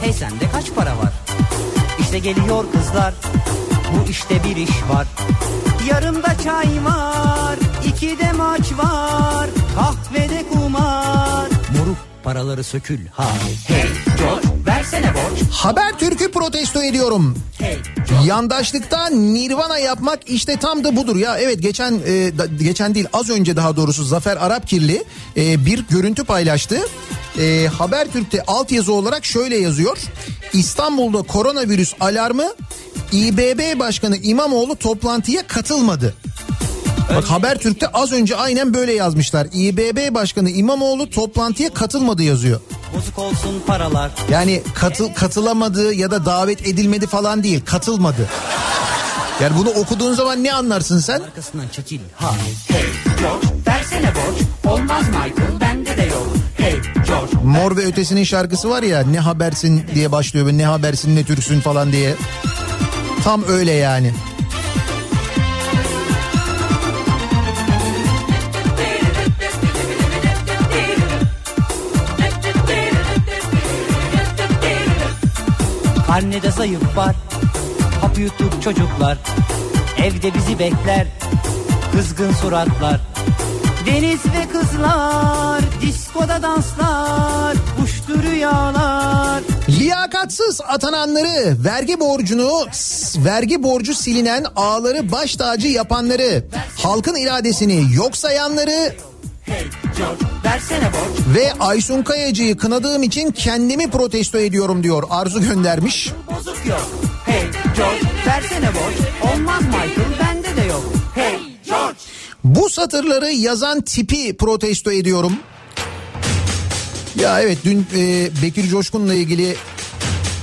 [0.00, 1.12] Hey sende kaç para var?
[2.00, 3.14] İşte geliyor kızlar.
[3.92, 5.06] Bu işte bir iş var.
[5.88, 7.29] Yarımda çay var.
[8.00, 9.48] İki de maç var.
[9.74, 11.48] Kahvede kumar.
[11.78, 13.28] Moruk paraları sökül ha.
[13.66, 13.84] Hey
[14.18, 15.50] George versene borç.
[15.50, 17.38] Haber Türk'ü protesto ediyorum.
[17.58, 17.78] Hey
[18.26, 21.38] Yandaşlıkta Nirvana yapmak işte tam da budur ya.
[21.38, 25.04] Evet geçen e, da- geçen değil az önce daha doğrusu Zafer Arapkirli
[25.36, 26.78] e, bir görüntü paylaştı.
[27.38, 29.98] E, Habertürk'te altyazı olarak şöyle yazıyor.
[30.52, 32.44] İstanbul'da koronavirüs alarmı
[33.12, 36.14] İBB Başkanı İmamoğlu toplantıya katılmadı.
[37.16, 39.46] Bak Habertürk'te az önce aynen böyle yazmışlar.
[39.52, 42.60] İBB Başkanı İmamoğlu toplantıya katılmadı yazıyor.
[42.96, 44.10] bozuk olsun paralar.
[44.30, 48.28] Yani katıl katılamadı ya da davet edilmedi falan değil, katılmadı.
[49.42, 51.20] Yani bunu okuduğun zaman ne anlarsın sen?
[51.20, 52.34] Arkasından çekil ha.
[52.68, 52.84] Hey
[53.20, 54.72] George versene borç.
[54.74, 56.26] Olmaz Michael bende de yok.
[56.56, 56.74] Hey
[57.06, 61.60] George Mor ve Ötesi'nin şarkısı var ya ne habersin diye başlıyor ne habersin ne türsün
[61.60, 62.14] falan diye.
[63.24, 64.14] Tam öyle yani.
[76.20, 77.16] Karnede zayıf var.
[78.00, 79.18] Hap yutup çocuklar.
[79.98, 81.06] Evde bizi bekler.
[81.92, 83.00] Kızgın suratlar.
[83.86, 89.42] Deniz ve kızlar Diskoda danslar Uçtu rüyalar.
[89.68, 92.66] Liyakatsız atananları, vergi borcunu,
[93.16, 96.44] vergi borcu silinen ağları baş tacı yapanları,
[96.76, 98.94] halkın iradesini yok sayanları
[101.34, 105.02] Ve Aysun Kayacı'yı kınadığım için kendimi protesto ediyorum diyor.
[105.10, 106.12] Arzu göndermiş.
[106.30, 106.88] Bozuk yok
[107.26, 107.42] Hey
[107.76, 110.84] George versene borç Olmaz Michael bende de yok
[111.14, 111.38] Hey
[111.68, 111.98] George
[112.44, 115.32] Bu satırları yazan tipi protesto ediyorum.
[117.20, 119.56] Ya evet dün e, Bekir Coşkun'la ilgili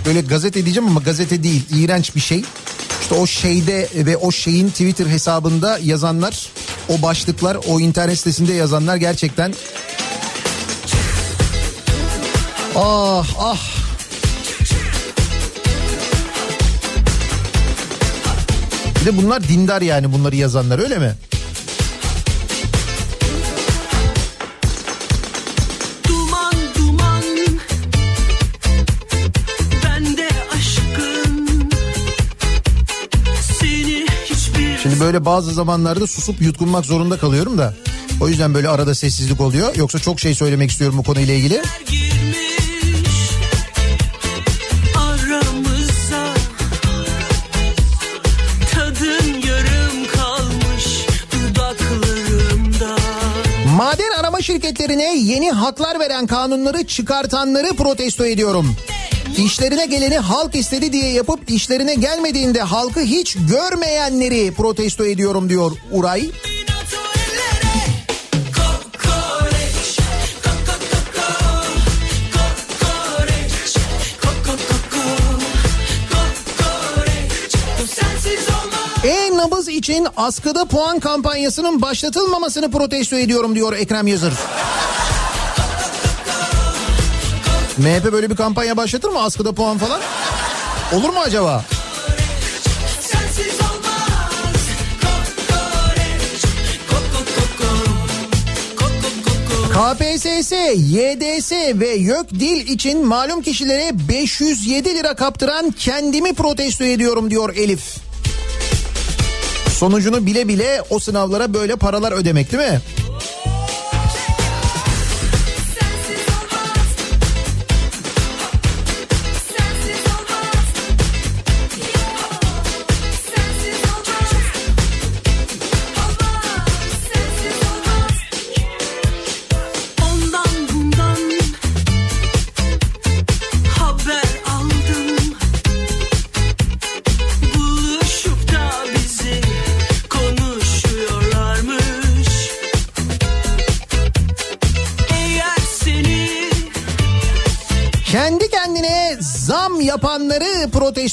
[0.06, 2.44] böyle gazete diyeceğim ama gazete değil iğrenç bir şey.
[3.02, 6.52] İşte o şeyde ve o şeyin Twitter hesabında yazanlar
[6.90, 9.54] o başlıklar o internet sitesinde yazanlar gerçekten
[12.76, 13.78] ah ah
[19.02, 21.16] Bir de bunlar dindar yani bunları yazanlar öyle mi?
[34.90, 37.74] Şimdi böyle bazı zamanlarda susup yutkunmak zorunda kalıyorum da.
[38.22, 39.76] O yüzden böyle arada sessizlik oluyor.
[39.76, 41.62] Yoksa çok şey söylemek istiyorum bu konuyla ilgili.
[53.76, 58.76] Maden arama şirketlerine yeni haklar veren kanunları çıkartanları protesto ediyorum.
[59.38, 66.30] İşlerine geleni halk istedi diye yapıp işlerine gelmediğinde halkı hiç görmeyenleri protesto ediyorum diyor Uray.
[79.04, 84.34] E-nabız için askıda puan kampanyasının başlatılmamasını protesto ediyorum diyor Ekrem Yazır.
[87.78, 90.02] MHP böyle bir kampanya başlatır mı askıda puan falan?
[90.94, 91.66] Olur mu acaba?
[99.74, 107.56] KPSS, YDS ve YÖK dil için malum kişilere 507 lira kaptıran kendimi protesto ediyorum diyor
[107.56, 107.98] Elif.
[109.70, 112.82] Sonucunu bile bile o sınavlara böyle paralar ödemek değil mi?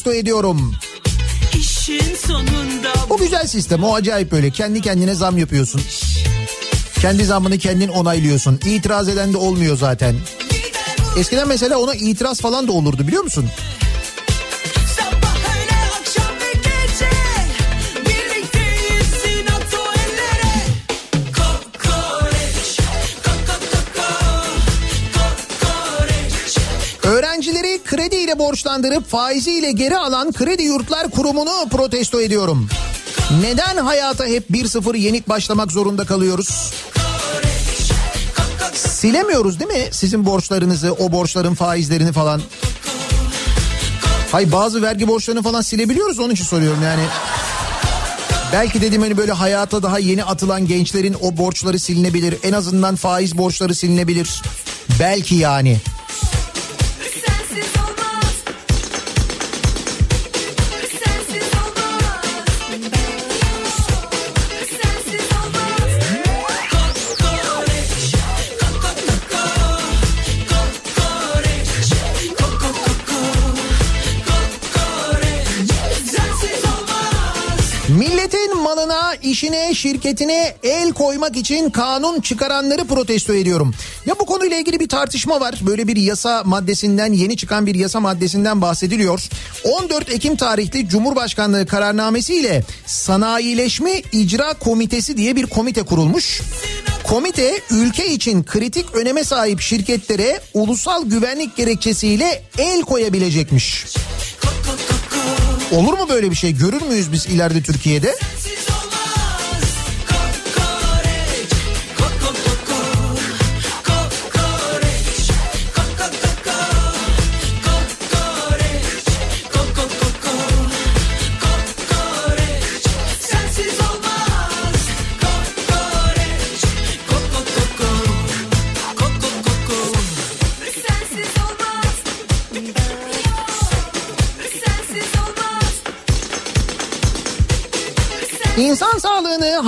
[0.05, 0.75] Protesto ediyorum.
[3.11, 5.81] O güzel sistem o acayip böyle kendi kendine zam yapıyorsun.
[7.01, 8.61] Kendi zammını kendin onaylıyorsun.
[8.65, 10.17] İtiraz eden de olmuyor zaten.
[11.19, 13.47] Eskiden mesela ona itiraz falan da olurdu biliyor musun?
[27.97, 32.69] Krediyle borçlandırıp faiziyle geri alan Kredi Yurtlar Kurumu'nu protesto ediyorum.
[33.43, 36.73] Neden hayata hep 1-0 yenik başlamak zorunda kalıyoruz?
[38.75, 42.43] Silemiyoruz değil mi sizin borçlarınızı, o borçların faizlerini falan?
[44.33, 47.03] Hay bazı vergi borçlarını falan silebiliyoruz onun için soruyorum yani.
[48.53, 52.35] Belki dedim hani böyle hayata daha yeni atılan gençlerin o borçları silinebilir.
[52.43, 54.43] En azından faiz borçları silinebilir.
[55.01, 55.81] Belki yani.
[78.95, 83.75] Malına, işine, şirketine el koymak için kanun çıkaranları protesto ediyorum.
[84.07, 85.55] Ya bu konuyla ilgili bir tartışma var.
[85.61, 89.29] Böyle bir yasa maddesinden, yeni çıkan bir yasa maddesinden bahsediliyor.
[89.65, 96.41] 14 Ekim tarihli Cumhurbaşkanlığı kararnamesiyle Sanayileşme İcra Komitesi diye bir komite kurulmuş.
[97.05, 103.85] Komite ülke için kritik öneme sahip şirketlere ulusal güvenlik gerekçesiyle el koyabilecekmiş.
[105.73, 106.53] Olur mu böyle bir şey?
[106.53, 108.15] Görür müyüz biz ileride Türkiye'de?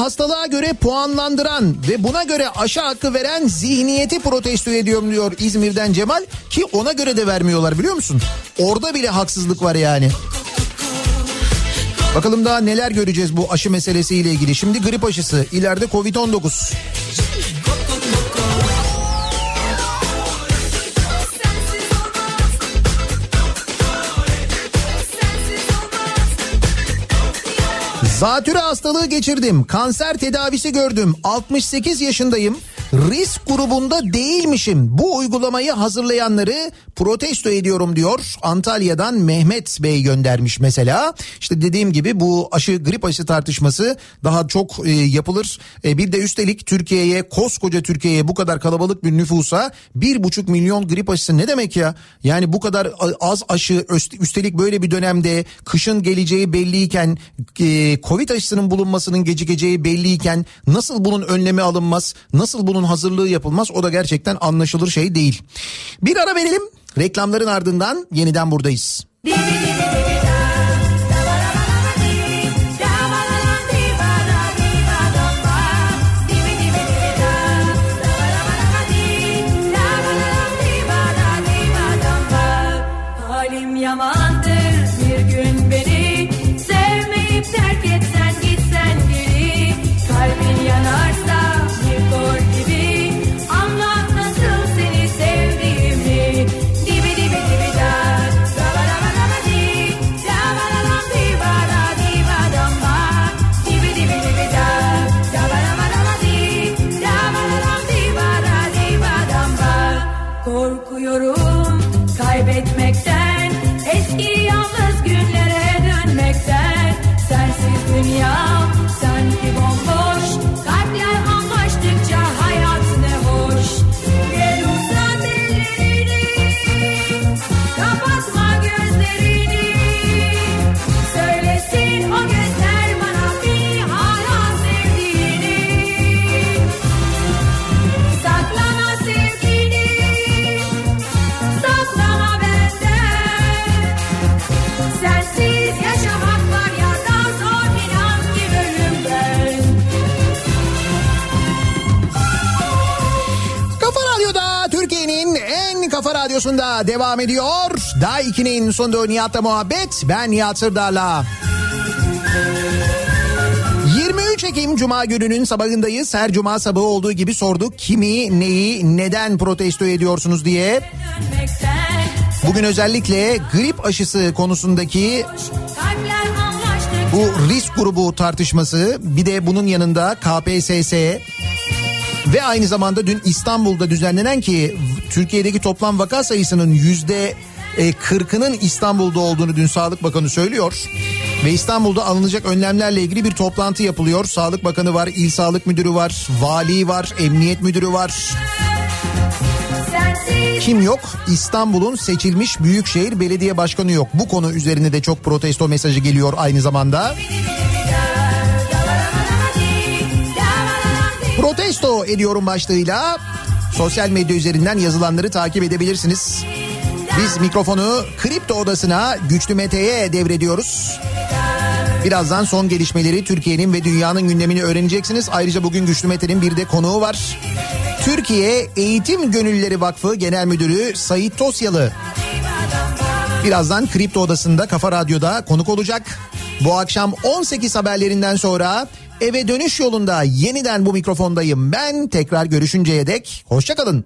[0.06, 6.24] Hastalığa göre puanlandıran ve buna göre aşı hakkı veren zihniyeti protesto ediyorum diyor İzmir'den Cemal
[6.50, 8.20] ki ona göre de vermiyorlar biliyor musun?
[8.58, 10.10] Orada bile haksızlık var yani.
[12.14, 14.54] Bakalım daha neler göreceğiz bu aşı meselesiyle ilgili.
[14.54, 16.72] Şimdi grip aşısı, ileride Covid-19.
[28.20, 29.64] Zatüre hastalığı geçirdim.
[29.64, 31.14] Kanser tedavisi gördüm.
[31.24, 32.58] 68 yaşındayım.
[32.92, 34.98] Risk grubunda değilmişim.
[34.98, 38.34] Bu uygulamayı hazırlayanları protesto ediyorum diyor.
[38.42, 41.14] Antalya'dan Mehmet Bey göndermiş mesela.
[41.40, 45.58] İşte dediğim gibi bu aşı grip aşı tartışması daha çok e, yapılır.
[45.84, 50.88] E, bir de üstelik Türkiye'ye koskoca Türkiye'ye bu kadar kalabalık bir nüfusa bir buçuk milyon
[50.88, 51.94] grip aşısı ne demek ya?
[52.24, 52.88] Yani bu kadar
[53.20, 53.86] az aşı
[54.20, 57.18] üstelik böyle bir dönemde kışın geleceği belliyken
[57.60, 62.14] e, Covid aşısının bulunmasının gecikeceği belliyken nasıl bunun önlemi alınmaz?
[62.32, 63.70] Nasıl bunun hazırlığı yapılmaz?
[63.70, 65.42] O da gerçekten anlaşılır şey değil.
[66.02, 66.62] Bir ara verelim.
[66.98, 69.06] Reklamların ardından yeniden buradayız.
[156.46, 157.70] Radyosunda devam ediyor.
[158.00, 160.02] Daha 2'nin sonunda Nihat'la muhabbet.
[160.08, 161.24] Ben Nihat Sırdar'la.
[163.98, 166.14] 23 Ekim Cuma gününün sabahındayız.
[166.14, 167.78] Her cuma sabahı olduğu gibi sorduk.
[167.78, 170.90] Kimi, neyi, neden protesto ediyorsunuz diye.
[172.46, 175.26] Bugün özellikle grip aşısı konusundaki
[177.12, 180.92] bu risk grubu tartışması bir de bunun yanında KPSS
[182.26, 184.76] ve aynı zamanda dün İstanbul'da düzenlenen ki
[185.16, 187.34] Türkiye'deki toplam vaka sayısının yüzde
[187.76, 190.82] e, 40'ının İstanbul'da olduğunu dün Sağlık Bakanı söylüyor.
[191.44, 194.24] Ve İstanbul'da alınacak önlemlerle ilgili bir toplantı yapılıyor.
[194.24, 198.14] Sağlık Bakanı var, İl Sağlık Müdürü var, Vali var, Emniyet Müdürü var.
[200.60, 201.00] Kim yok?
[201.28, 204.08] İstanbul'un seçilmiş Büyükşehir Belediye Başkanı yok.
[204.14, 207.14] Bu konu üzerine de çok protesto mesajı geliyor aynı zamanda.
[211.40, 213.16] Protesto ediyorum başlığıyla
[213.76, 216.44] sosyal medya üzerinden yazılanları takip edebilirsiniz.
[217.22, 221.00] Biz mikrofonu kripto odasına Güçlü Mete'ye devrediyoruz.
[222.04, 225.28] Birazdan son gelişmeleri Türkiye'nin ve dünyanın gündemini öğreneceksiniz.
[225.32, 227.38] Ayrıca bugün Güçlü Mete'nin bir de konuğu var.
[228.04, 231.92] Türkiye Eğitim Gönüllüleri Vakfı Genel Müdürü Sayit Tosyalı.
[233.44, 236.18] Birazdan Kripto Odası'nda Kafa Radyo'da konuk olacak.
[236.60, 238.88] Bu akşam 18 haberlerinden sonra
[239.20, 241.72] eve dönüş yolunda yeniden bu mikrofondayım.
[241.72, 244.04] Ben tekrar görüşünceye dek hoşçakalın.